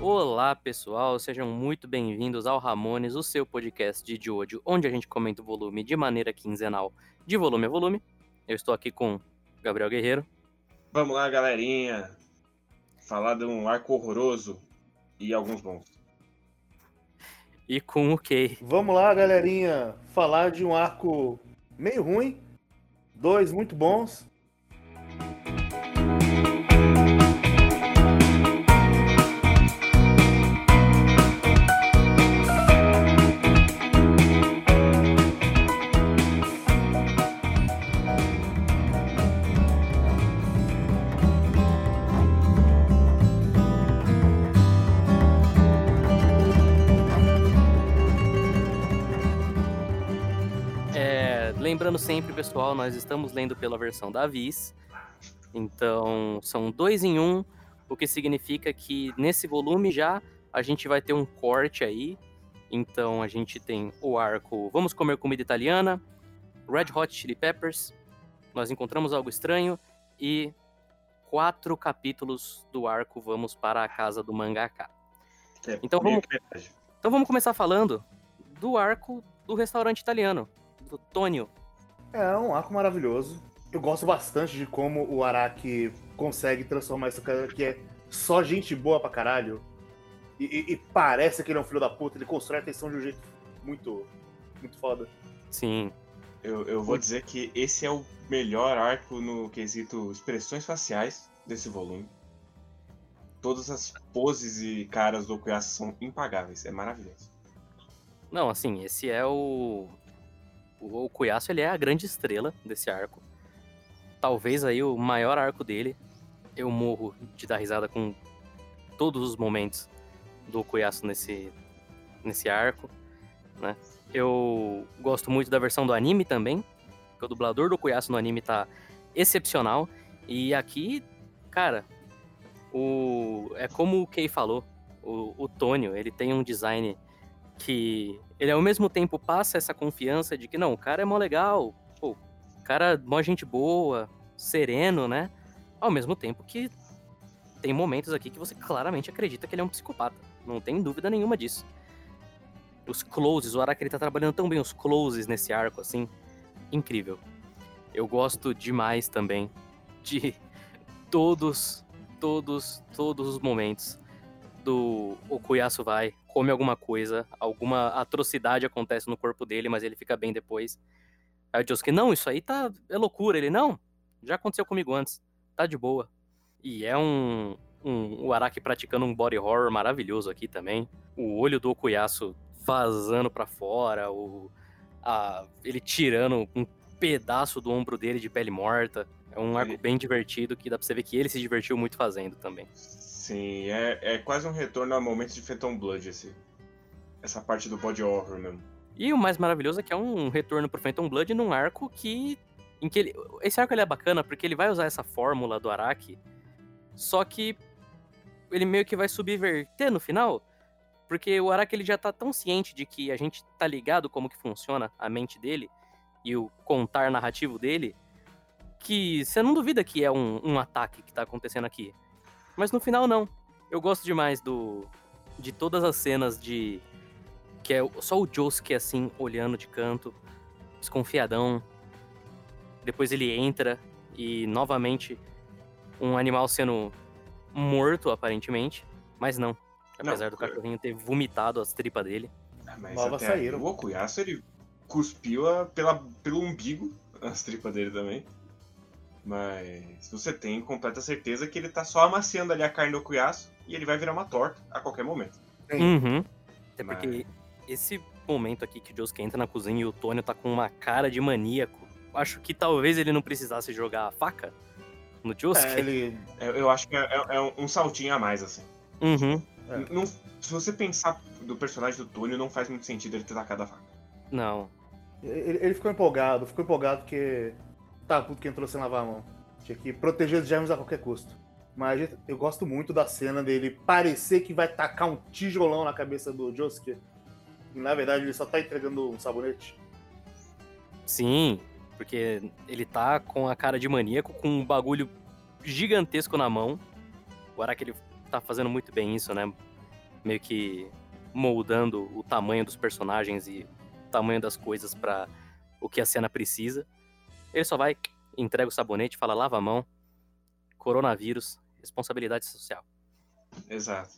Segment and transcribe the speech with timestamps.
[0.00, 5.06] Olá pessoal, sejam muito bem-vindos ao Ramones, o seu podcast de Jojo, onde a gente
[5.06, 6.92] comenta o volume de maneira quinzenal,
[7.26, 8.02] de volume a volume.
[8.48, 9.20] Eu estou aqui com
[9.62, 10.26] Gabriel Guerreiro.
[10.92, 12.10] Vamos lá, galerinha.
[13.00, 14.58] Falar de um arco horroroso
[15.20, 15.95] e alguns bons.
[17.68, 18.58] E com o Kay.
[18.62, 21.40] Vamos lá, galerinha, falar de um arco
[21.76, 22.40] meio ruim,
[23.14, 24.24] dois muito bons.
[51.86, 54.74] Lembrando sempre, pessoal, nós estamos lendo pela versão da Viz.
[55.54, 57.44] Então, são dois em um,
[57.88, 60.20] o que significa que nesse volume já
[60.52, 62.18] a gente vai ter um corte aí.
[62.72, 66.02] Então, a gente tem o arco Vamos Comer Comida Italiana,
[66.68, 67.94] Red Hot Chili Peppers,
[68.52, 69.78] Nós Encontramos Algo Estranho
[70.18, 70.52] e
[71.30, 74.90] quatro capítulos do arco Vamos para a Casa do Mangaka.
[75.68, 76.72] É, Então vamos- metade.
[76.98, 78.04] Então vamos começar falando
[78.58, 80.48] do arco do restaurante italiano,
[80.90, 81.48] do Tonio.
[82.12, 83.42] É um arco maravilhoso.
[83.72, 88.74] Eu gosto bastante de como o Araki consegue transformar esse cara que é só gente
[88.74, 89.60] boa pra caralho.
[90.38, 92.90] E, e- e parece que ele é um filho da puta, ele constrói a tensão
[92.90, 93.18] de um jeito
[93.62, 94.06] muito,
[94.60, 95.08] muito foda.
[95.50, 95.92] Sim,
[96.42, 101.68] Eu, eu vou dizer que esse é o melhor arco no quesito expressões faciais desse
[101.68, 102.08] volume.
[103.42, 106.64] Todas as poses e caras do Okuyasu são impagáveis.
[106.64, 107.30] É maravilhoso.
[108.30, 109.88] Não, assim, esse é o.
[110.80, 113.22] O Okuyasu, ele é a grande estrela desse arco.
[114.20, 115.96] Talvez aí o maior arco dele.
[116.56, 118.14] Eu morro de dar risada com
[118.96, 119.88] todos os momentos
[120.48, 121.52] do Okuyasu nesse,
[122.24, 122.88] nesse arco,
[123.60, 123.76] né?
[124.14, 126.64] Eu gosto muito da versão do anime também,
[127.10, 128.66] porque o dublador do Okuyasu no anime tá
[129.14, 129.88] excepcional.
[130.26, 131.04] E aqui,
[131.50, 131.84] cara,
[132.72, 134.64] o é como o Kei falou,
[135.02, 136.96] o, o Tônio, ele tem um design
[137.58, 141.16] que ele ao mesmo tempo passa essa confiança de que não, o cara é mó
[141.16, 145.30] legal, pô, o cara é mó gente boa, sereno, né?
[145.80, 146.70] Ao mesmo tempo que
[147.60, 150.16] tem momentos aqui que você claramente acredita que ele é um psicopata.
[150.46, 151.66] Não tem dúvida nenhuma disso.
[152.86, 156.08] Os closes, o Araki ele tá trabalhando tão bem os closes nesse arco, assim.
[156.70, 157.18] Incrível.
[157.92, 159.50] Eu gosto demais também
[160.02, 160.34] de
[161.10, 161.84] todos,
[162.20, 163.98] todos, todos os momentos
[164.62, 170.18] do Okuyasu vai, come alguma coisa, alguma atrocidade acontece no corpo dele, mas ele fica
[170.18, 170.78] bem depois.
[171.50, 173.38] Aí o Josuke, não, isso aí tá é loucura.
[173.38, 173.80] Ele, não,
[174.22, 175.22] já aconteceu comigo antes,
[175.56, 176.10] tá de boa.
[176.62, 180.86] E é um, um o Araki praticando um body horror maravilhoso aqui também.
[181.16, 182.36] O olho do Okuyasu
[182.66, 184.50] vazando pra fora, o,
[185.02, 186.66] a- ele tirando um
[187.00, 189.08] pedaço do ombro dele de pele morta.
[189.32, 191.96] É um arco bem divertido que dá pra você ver que ele se divertiu muito
[191.96, 192.68] fazendo também.
[193.26, 196.32] Sim, é, é quase um retorno a momentos de Phantom Blood esse.
[197.20, 198.62] Essa parte do body horror mesmo.
[198.96, 202.38] E o mais maravilhoso é que é um retorno pro Phantom Blood num arco que.
[202.80, 205.68] Em que ele, esse arco ele é bacana porque ele vai usar essa fórmula do
[205.68, 206.16] Araki,
[206.94, 207.58] só que
[208.52, 210.40] ele meio que vai subverter no final,
[211.08, 214.28] porque o Araki ele já tá tão ciente de que a gente tá ligado como
[214.28, 215.68] que funciona a mente dele
[216.24, 217.96] e o contar narrativo dele,
[218.78, 221.92] que você não duvida que é um, um ataque que tá acontecendo aqui.
[222.56, 223.28] Mas no final não.
[223.70, 224.84] Eu gosto demais do
[225.38, 226.80] de todas as cenas de
[227.62, 230.14] que é só o Josuke assim, olhando de canto,
[230.80, 231.62] desconfiadão.
[232.84, 233.78] Depois ele entra
[234.16, 235.18] e novamente
[236.00, 236.92] um animal sendo
[237.52, 238.86] morto, aparentemente.
[239.18, 239.56] Mas não.
[239.98, 242.30] Apesar do Não, cachorrinho ter vomitado as tripas dele.
[242.66, 243.58] Ah, Mas até saíram.
[243.60, 244.42] o Okuyasu, ele
[244.86, 248.24] cuspiu a- pela, pelo umbigo as tripas dele também.
[249.26, 253.50] Mas você tem completa certeza que ele tá só amaciando ali a carne do Okuyasu
[253.66, 255.36] e ele vai virar uma torta a qualquer momento.
[255.72, 256.24] Uhum.
[256.72, 257.26] Até Mas- porque
[257.68, 260.68] esse momento aqui que o Josuke entra na cozinha e o Tônio tá com uma
[260.68, 261.76] cara de maníaco.
[262.14, 264.52] Acho que talvez ele não precisasse jogar a faca
[265.24, 265.66] no Josuke.
[265.66, 266.16] É, ele.
[266.40, 268.62] Eu, acho que é, é- é um saltinho a mais, assim.
[269.00, 269.42] Uhum.
[269.68, 269.92] É.
[269.92, 273.64] Não- se você pensar do personagem do Túnio, não faz muito sentido ele ter tacado
[273.64, 273.82] a faca.
[274.30, 274.70] Não.
[275.20, 277.52] Ele, ele ficou empolgado, ficou empolgado porque.
[278.06, 279.24] Tá, puto que entrou sem lavar a mão.
[279.64, 281.36] Tinha que proteger os germes a qualquer custo.
[281.76, 286.32] Mas eu gosto muito da cena dele parecer que vai tacar um tijolão na cabeça
[286.32, 286.96] do Josuke.
[287.74, 289.78] Na verdade ele só tá entregando um sabonete.
[291.04, 291.60] Sim,
[291.96, 295.08] porque ele tá com a cara de maníaco, com um bagulho
[295.62, 296.78] gigantesco na mão.
[297.56, 297.94] O Araki ele
[298.30, 299.52] tá fazendo muito bem isso, né?
[300.24, 300.88] Meio que
[301.34, 303.66] moldando o tamanho dos personagens e
[304.06, 305.28] o tamanho das coisas pra
[305.80, 306.86] o que a cena precisa.
[307.56, 307.96] Ele só vai,
[308.36, 309.82] entrega o sabonete, fala lava a mão,
[310.76, 312.84] coronavírus, responsabilidade social.
[313.70, 314.14] Exato.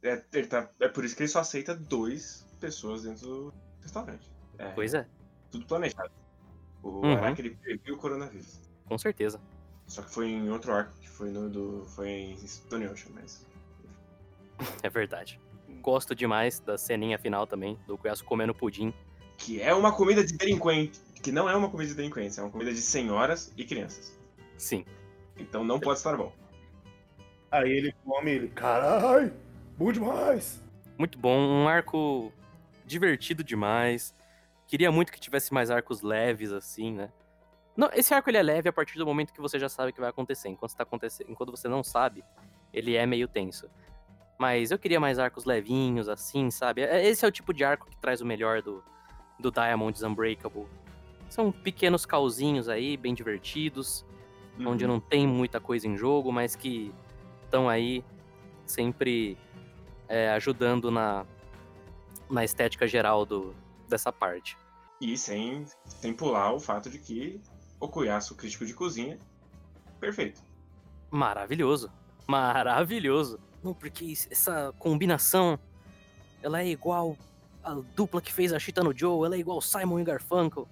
[0.00, 0.16] É,
[0.46, 4.30] tá- é por isso que ele só aceita dois pessoas dentro do restaurante.
[4.58, 5.08] É, Pois é,
[5.50, 6.12] tudo planejado.
[6.84, 7.16] O Uhum.
[7.16, 8.60] Araki ele previu o coronavírus.
[8.84, 9.40] com certeza.
[9.88, 11.84] Só que foi em outro arco, que foi no do.
[11.86, 13.44] Foi em Stone Ocean, mas.
[14.84, 15.40] É verdade.
[15.80, 18.94] Gosto demais da ceninha final também, do Kuyasu comendo pudim.
[19.36, 21.00] Que é uma comida de delinquente.
[21.26, 24.16] Que não é uma comida de delinquentes, é uma comida de senhoras e crianças.
[24.56, 24.84] Sim,
[25.36, 26.32] Então não pode estar bom.
[27.50, 29.32] Aí ele come ele, carai,
[29.76, 30.62] bom demais.
[30.96, 32.32] muito bom, um arco
[32.84, 34.14] divertido demais.
[34.68, 37.10] Queria muito que tivesse mais arcos leves assim, né?
[37.76, 39.92] Não, esse arco ele é leve a partir do momento que você já sabe o
[39.92, 40.48] que vai acontecer.
[40.48, 42.22] Enquanto está acontecendo, enquanto você não sabe,
[42.72, 43.68] ele é meio tenso.
[44.38, 46.82] Mas eu queria mais arcos levinhos assim, sabe?
[46.82, 48.80] É- Esse é o tipo de arco que traz o melhor do
[49.40, 50.66] do Diamonds Unbreakable.
[51.28, 54.04] São pequenos cauzinhos aí, bem divertidos,
[54.60, 54.92] onde Uhum.
[54.92, 56.92] não tem muita coisa em jogo, mas que
[57.44, 58.04] estão aí
[58.64, 59.36] sempre
[60.08, 61.26] é, ajudando na,
[62.30, 63.54] na estética geral do,
[63.88, 64.56] dessa parte.
[65.00, 67.40] E sem, sem pular o fato de que
[67.78, 69.18] o Cuiaço, crítico de cozinha,
[70.00, 70.42] perfeito.
[71.10, 71.90] Maravilhoso.
[72.26, 73.38] Maravilhoso.
[73.62, 75.58] Não, porque essa combinação,
[76.42, 77.16] ela é igual
[77.62, 80.66] a dupla que fez a Chita no Joe, ela é igual Simon e Garfunkel.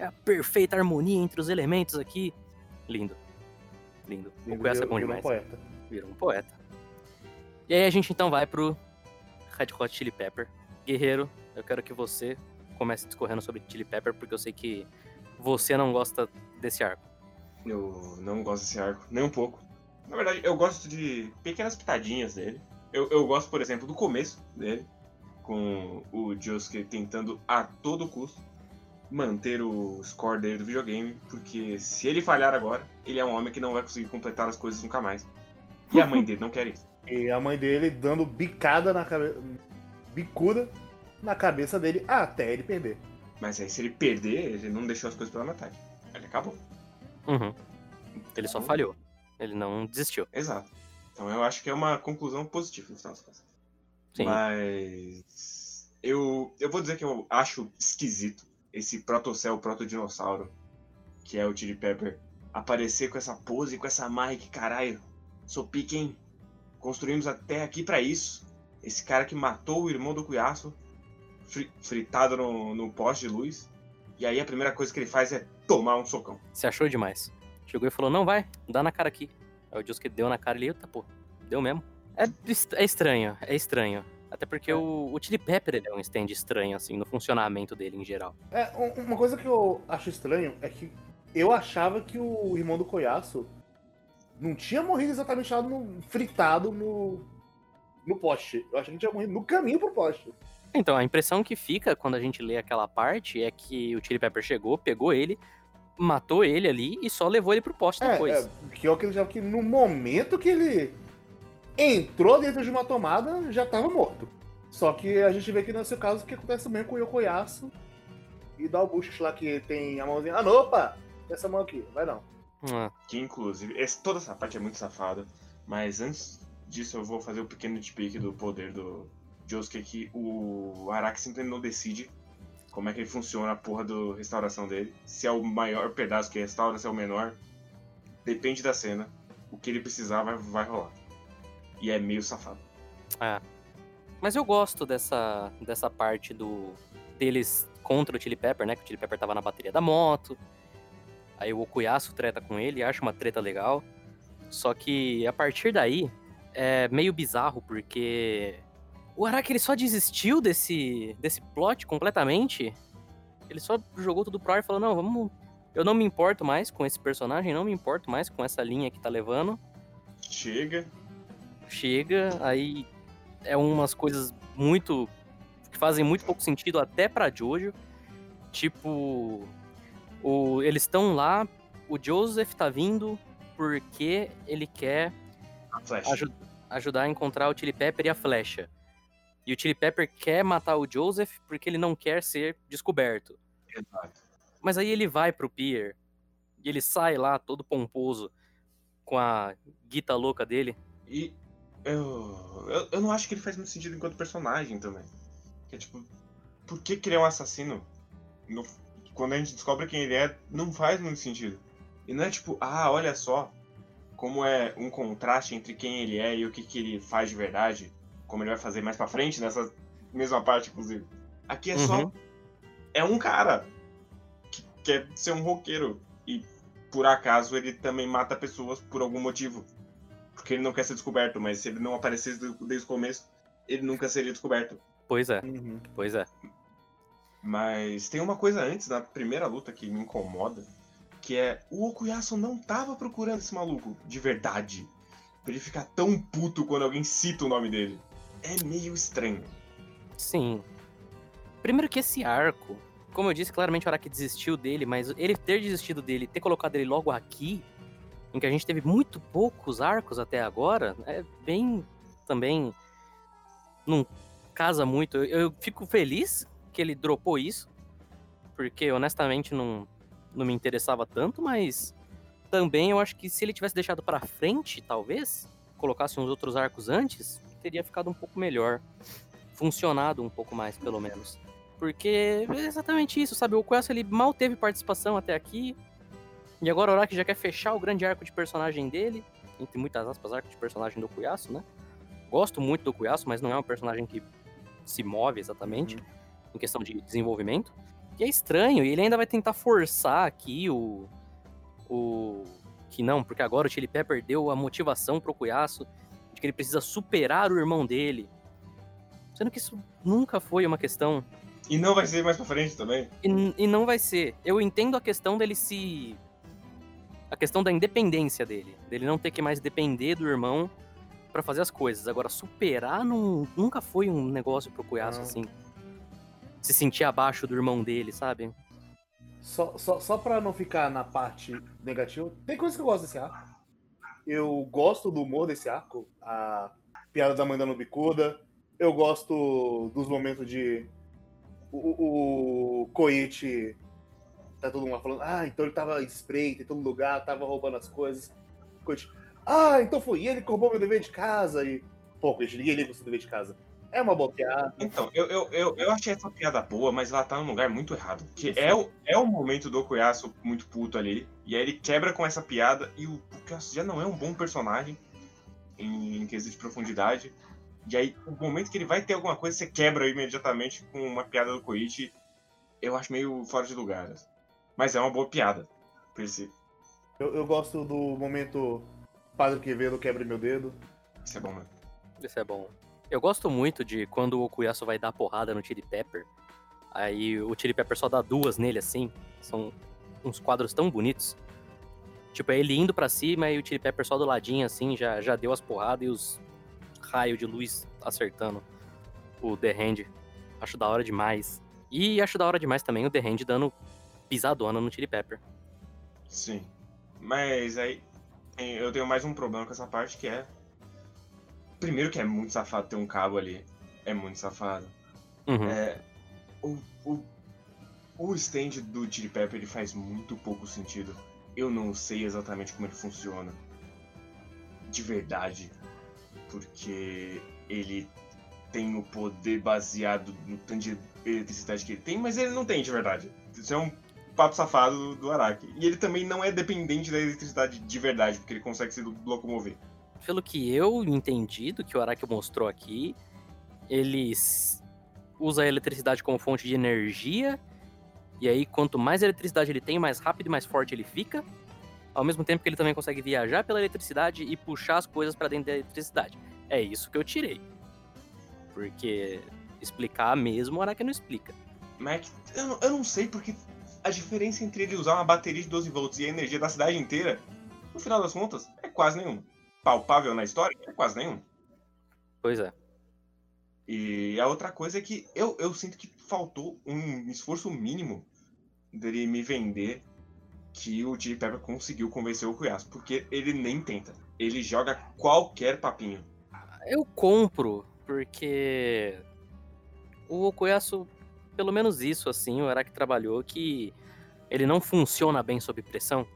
[0.00, 2.32] É a perfeita harmonia entre os elementos aqui.
[2.88, 3.14] Lindo.
[4.08, 4.32] Lindo.
[4.46, 5.22] O Cuiaço é bom Virou um demais.
[5.22, 5.58] poeta.
[5.90, 6.48] Virou um poeta.
[7.68, 8.74] E aí a gente então vai pro
[9.58, 10.48] Red Hot Chili Pepper.
[10.86, 12.38] Guerreiro, eu quero que você
[12.78, 14.86] comece discorrendo sobre Chili Pepper, porque eu sei que
[15.38, 16.26] você não gosta
[16.62, 17.02] desse arco.
[17.66, 19.62] Eu não gosto desse arco, nem um pouco.
[20.08, 22.58] Na verdade, eu gosto de pequenas pitadinhas dele.
[22.90, 24.86] Eu, eu gosto, por exemplo, do começo dele,
[25.42, 28.40] com o Josuke tentando a todo custo
[29.10, 33.52] manter o score dele do videogame, porque se ele falhar agora, ele é um homem
[33.52, 35.26] que não vai conseguir completar as coisas nunca mais.
[35.92, 36.88] E a mãe dele não quer isso.
[37.06, 39.40] E a mãe dele dando bicada na cabeça.
[40.14, 40.68] bicuda
[41.22, 42.96] na cabeça dele até ele perder.
[43.40, 45.76] Mas aí, se ele perder, ele não deixou as coisas pela metade.
[46.14, 46.54] Ele acabou.
[47.26, 47.54] Uhum.
[48.36, 48.94] Ele só falhou.
[49.40, 50.28] Ele não desistiu.
[50.32, 50.70] Exato.
[51.12, 53.44] Então eu acho que é uma conclusão positiva no final das contas.
[54.14, 54.24] Sim.
[54.26, 60.50] Mas eu, eu vou dizer que eu acho esquisito esse protocel, protodinossauro,
[61.24, 62.18] que é o Chili Pepper,
[62.52, 65.00] aparecer com essa pose, com essa marra que caralho,
[65.46, 66.16] sou pique, hein?
[66.78, 68.46] Construímos até aqui pra isso.
[68.82, 70.72] Esse cara que matou o irmão do Cuiaço,
[71.46, 73.68] fri- fritado no, no poste de luz.
[74.18, 76.40] E aí a primeira coisa que ele faz é tomar um socão.
[76.52, 77.32] Você achou demais.
[77.66, 79.28] Chegou e falou, não, vai, dá na cara aqui.
[79.70, 81.04] Aí o Josuke deu na cara ele, eita, pô,
[81.48, 81.82] deu mesmo.
[82.16, 82.24] É,
[82.76, 84.04] é estranho, é estranho.
[84.30, 87.96] Até porque o, o Chili Pepper ele é um stand estranho, assim, no funcionamento dele
[87.96, 88.34] em geral.
[88.52, 90.90] É, um- uma coisa que eu acho estranho é que
[91.34, 93.46] eu achava que o irmão do Coiaço
[94.40, 97.24] não tinha morrido exatamente lá no, fritado no,
[98.06, 98.64] no poste.
[98.72, 100.32] Eu achei que tinha morrido no caminho pro poste.
[100.72, 104.20] Então, a impressão que fica quando a gente lê aquela parte é que o Chili
[104.20, 105.36] Pepper chegou, pegou ele,
[105.98, 108.46] matou ele ali e só levou ele pro poste É, depois.
[108.46, 110.94] é, que eu acreditava que no momento que ele
[111.82, 114.28] entrou dentro de uma tomada, já tava morto.
[114.70, 117.72] Só que a gente vê que nesse caso que acontece mesmo com o Yokoyasu
[118.58, 120.36] e dá o bucho lá que tem a mãozinha.
[120.36, 120.96] Ah, não, opa!
[121.28, 122.22] Essa mão aqui, vai não.
[122.72, 125.24] Ah, Que inclusive, esse- toda essa parte é muito safada.
[125.66, 129.08] Mas antes disso, eu vou fazer o pequeno nitpick do poder do
[129.46, 132.10] Josuke que o Araki simplesmente não decide
[132.70, 134.94] como é que ele funciona a porra da restauração dele.
[135.04, 137.32] Se é o maior pedaço que restaura, se é o menor.
[138.24, 139.08] Depende da cena.
[139.50, 140.92] O que ele precisar vai, vai rolar.
[141.80, 142.58] E é meio safado.
[144.20, 146.72] Mas eu gosto dessa, dessa parte do
[147.18, 148.76] deles contra o Chili Pepper, né?
[148.76, 150.36] Que o Chili Pepper tava na bateria da moto.
[151.38, 153.82] Aí o Okuyasu treta com ele, acha uma treta legal.
[154.50, 156.10] Só que a partir daí
[156.52, 158.58] é meio bizarro, porque
[159.16, 162.74] o Araki ele só desistiu desse, desse plot completamente.
[163.48, 165.30] Ele só jogou tudo pro ar e falou: Não, vamos.
[165.74, 168.90] Eu não me importo mais com esse personagem, não me importo mais com essa linha
[168.90, 169.58] que tá levando
[170.20, 170.86] Chega.
[171.70, 172.86] Chega, aí
[173.44, 175.08] é umas coisas muito.
[175.70, 177.72] que fazem muito pouco sentido até pra Jojo.
[178.52, 179.46] Tipo,
[180.22, 181.46] o, eles estão lá,
[181.88, 183.18] o Joseph tá vindo
[183.56, 185.12] porque ele quer
[185.72, 186.12] A flecha.
[186.12, 186.32] aju-
[186.68, 188.68] ajudar a encontrar o Chili Pepper e a flecha.
[189.46, 193.38] E o Chili Pepper quer matar o Joseph porque ele não quer ser descoberto.
[193.68, 194.20] Exato.
[194.60, 195.96] Mas aí ele vai pro pier
[196.62, 198.30] e ele sai lá todo pomposo
[199.04, 199.54] com a
[199.88, 200.76] guita louca dele.
[201.08, 201.32] E
[201.84, 205.04] eu, eu, eu não acho que ele faz muito sentido enquanto personagem também.
[205.68, 206.04] Que é tipo,
[206.66, 207.84] por que, que ele é um assassino?
[208.48, 208.64] No-
[209.14, 211.58] quando a gente descobre quem ele é, não faz muito sentido.
[212.06, 213.52] E não é tipo, ah, olha só
[214.16, 217.36] como é um contraste entre quem ele é e o que, que ele faz de
[217.36, 217.92] verdade.
[218.26, 219.72] Como ele vai fazer mais pra frente, nessa
[220.12, 221.06] mesma parte, inclusive.
[221.48, 222.04] Aqui é só.
[222.04, 222.12] Uhum.
[222.92, 223.66] É um cara
[224.50, 226.00] que quer ser um roqueiro.
[226.26, 226.44] E
[226.90, 229.64] por acaso ele também mata pessoas por algum motivo.
[230.40, 233.28] Porque ele não quer ser descoberto, mas se ele não aparecesse desde o começo,
[233.68, 234.80] ele nunca seria descoberto.
[235.06, 235.78] Pois é, Uhum.
[235.94, 236.24] pois é.
[237.42, 240.64] Mas tem uma coisa antes, na primeira luta, que me incomoda,
[241.20, 244.88] que é o Okuyasu não tava procurando esse maluco, de verdade.
[245.42, 247.98] Pra ele ficar tão puto quando alguém cita o nome dele.
[248.42, 249.42] É meio estranho.
[250.16, 250.62] Sim.
[251.62, 252.76] Primeiro que esse arco,
[253.12, 256.76] como eu disse, claramente o Araki desistiu dele, mas ele ter desistido dele, ter colocado
[256.76, 257.62] ele logo aqui,
[258.32, 261.84] em que a gente teve muito poucos arcos até agora, é bem
[262.26, 262.74] também
[263.86, 264.06] não
[264.54, 265.16] casa muito.
[265.16, 267.68] Eu, eu fico feliz que ele dropou isso,
[268.56, 269.86] porque honestamente não,
[270.34, 271.94] não me interessava tanto, mas
[272.50, 276.88] também eu acho que se ele tivesse deixado pra frente, talvez, colocasse uns outros arcos
[276.88, 278.80] antes, teria ficado um pouco melhor
[279.54, 281.38] funcionado um pouco mais, pelo menos.
[281.78, 283.54] Porque é exatamente isso, sabe?
[283.54, 285.76] O Quest ele mal teve participação até aqui.
[286.62, 289.24] E agora o Araki já quer fechar o grande arco de personagem dele.
[289.58, 291.62] Entre muitas aspas, arco de personagem do Cuiaço, né?
[292.30, 294.22] Gosto muito do Cuiaço, mas não é um personagem que
[294.84, 295.96] se move exatamente
[296.54, 297.72] em questão de desenvolvimento.
[298.18, 301.08] E é estranho, e ele ainda vai tentar forçar aqui o.
[301.88, 302.44] O.
[302.90, 305.86] Que não, porque agora o Chili Pepper deu a motivação pro Cuiaço
[306.34, 308.28] de que ele precisa superar o irmão dele.
[309.34, 311.24] Sendo que isso nunca foi uma questão.
[311.68, 313.08] E não vai ser mais pra frente também.
[313.22, 314.34] E, e não vai ser.
[314.44, 316.16] Eu entendo a questão dele se.
[317.30, 318.76] A questão da independência dele.
[318.88, 320.68] Dele não ter que mais depender do irmão
[321.32, 322.08] pra fazer as coisas.
[322.08, 325.44] Agora, superar não, nunca foi um negócio pro Cuiaço, assim.
[326.60, 328.52] Se sentir abaixo do irmão dele, sabe?
[329.40, 333.18] Só, só, só pra não ficar na parte negativa, tem coisa que eu gosto desse
[333.18, 333.38] arco.
[334.26, 336.70] Eu gosto do humor desse arco, a
[337.12, 338.38] piada da mãe dando bicuda.
[338.78, 340.86] Eu gosto dos momentos de.
[341.72, 343.76] O, o, o Koichi
[344.60, 347.88] tá todo mundo falando, ah, então ele tava espreito em todo lugar, tava roubando as
[347.88, 348.32] coisas.
[349.46, 351.64] Ah, então foi ele que roubou meu dever de casa.
[351.64, 351.82] E,
[352.20, 353.56] pô, Koichi, ninguém liga o seu dever de casa.
[353.92, 354.72] É uma boa piada.
[354.78, 357.94] Então, eu, eu, eu, eu achei essa piada boa, mas ela tá num lugar muito
[357.94, 358.24] errado.
[358.36, 361.26] Que é o, é o momento do Okuyasu muito puto ali.
[361.44, 362.92] E aí ele quebra com essa piada.
[362.96, 364.96] E o Okuyasu já não é um bom personagem
[365.76, 367.34] em, em quesito de profundidade.
[367.88, 371.24] E aí, o momento que ele vai ter alguma coisa, você quebra imediatamente com uma
[371.24, 372.12] piada do Koichi.
[372.80, 374.12] Eu acho meio fora de lugar.
[374.12, 374.29] assim.
[374.80, 375.68] Mas é uma boa piada,
[376.14, 376.50] per si.
[377.18, 378.82] Eu, eu gosto do momento
[379.36, 380.72] Padre Quevedo quebre meu dedo.
[381.22, 381.68] Isso é bom mesmo.
[382.22, 382.66] Isso é bom.
[383.10, 386.24] Eu gosto muito de quando o Okuyasu vai dar porrada no Chili Pepper.
[386.94, 389.12] Aí o Chili Pepper só dá duas nele, assim.
[389.42, 389.70] São
[390.24, 391.36] uns quadros tão bonitos.
[392.32, 395.20] Tipo, é ele indo pra cima e o Chili Pepper só do ladinho, assim, já,
[395.20, 396.40] já deu as porradas e os
[397.02, 398.62] raios de luz acertando
[399.42, 400.06] o The Hand.
[400.58, 401.62] Acho da hora demais.
[401.90, 403.70] E acho da hora demais também o The Hand dando
[404.30, 405.40] pisadona no Chili Pepper.
[406.28, 406.62] Sim.
[407.20, 408.00] Mas aí
[408.56, 410.46] eu tenho mais um problema com essa parte que é.
[411.80, 413.64] Primeiro que é muito safado ter um cabo ali.
[414.06, 414.86] É muito safado.
[415.46, 415.68] Uhum.
[415.68, 416.00] É,
[416.62, 417.24] o, o,
[418.16, 421.14] o stand do Chili Pepper ele faz muito pouco sentido.
[421.56, 423.52] Eu não sei exatamente como ele funciona.
[424.90, 425.70] De verdade.
[426.50, 428.08] Porque ele
[428.70, 432.82] tem o poder baseado no tanto de eletricidade que ele tem, mas ele não tem
[432.82, 433.32] de verdade.
[433.52, 433.90] Isso é um
[434.40, 435.68] papo safado do, do Araki.
[435.76, 439.76] E ele também não é dependente da eletricidade de verdade, porque ele consegue se locomover.
[440.24, 443.14] pelo que eu entendi do que o Araki mostrou aqui,
[443.88, 444.32] ele
[445.38, 447.60] usa a eletricidade como fonte de energia,
[448.40, 451.44] e aí quanto mais eletricidade ele tem, mais rápido e mais forte ele fica,
[452.14, 455.48] ao mesmo tempo que ele também consegue viajar pela eletricidade e puxar as coisas pra
[455.48, 456.38] dentro da eletricidade.
[456.70, 457.60] É isso que eu tirei.
[458.72, 459.40] Porque
[459.82, 461.52] explicar mesmo o Araki não explica.
[461.98, 463.54] Mas é que eu, eu não sei porque
[464.02, 466.96] a diferença entre ele usar uma bateria de 12 volts e a energia da cidade
[466.96, 467.38] inteira,
[467.92, 469.42] no final das contas, é quase nenhum.
[469.82, 471.40] Palpável na história, é quase nenhum.
[472.42, 472.72] Pois é.
[473.86, 478.24] E a outra coisa é que eu, eu sinto que faltou um esforço mínimo
[478.92, 480.02] dele me vender
[480.72, 484.12] que o Chili Pepper conseguiu convencer o Cuias, porque ele nem tenta.
[484.38, 486.24] Ele joga qualquer papinho.
[486.86, 489.18] Eu compro, porque
[490.28, 491.06] O Okuyasu,
[491.56, 493.92] pelo menos isso, assim, o Araki trabalhou que
[494.50, 496.26] ele não funciona bem sob pressão.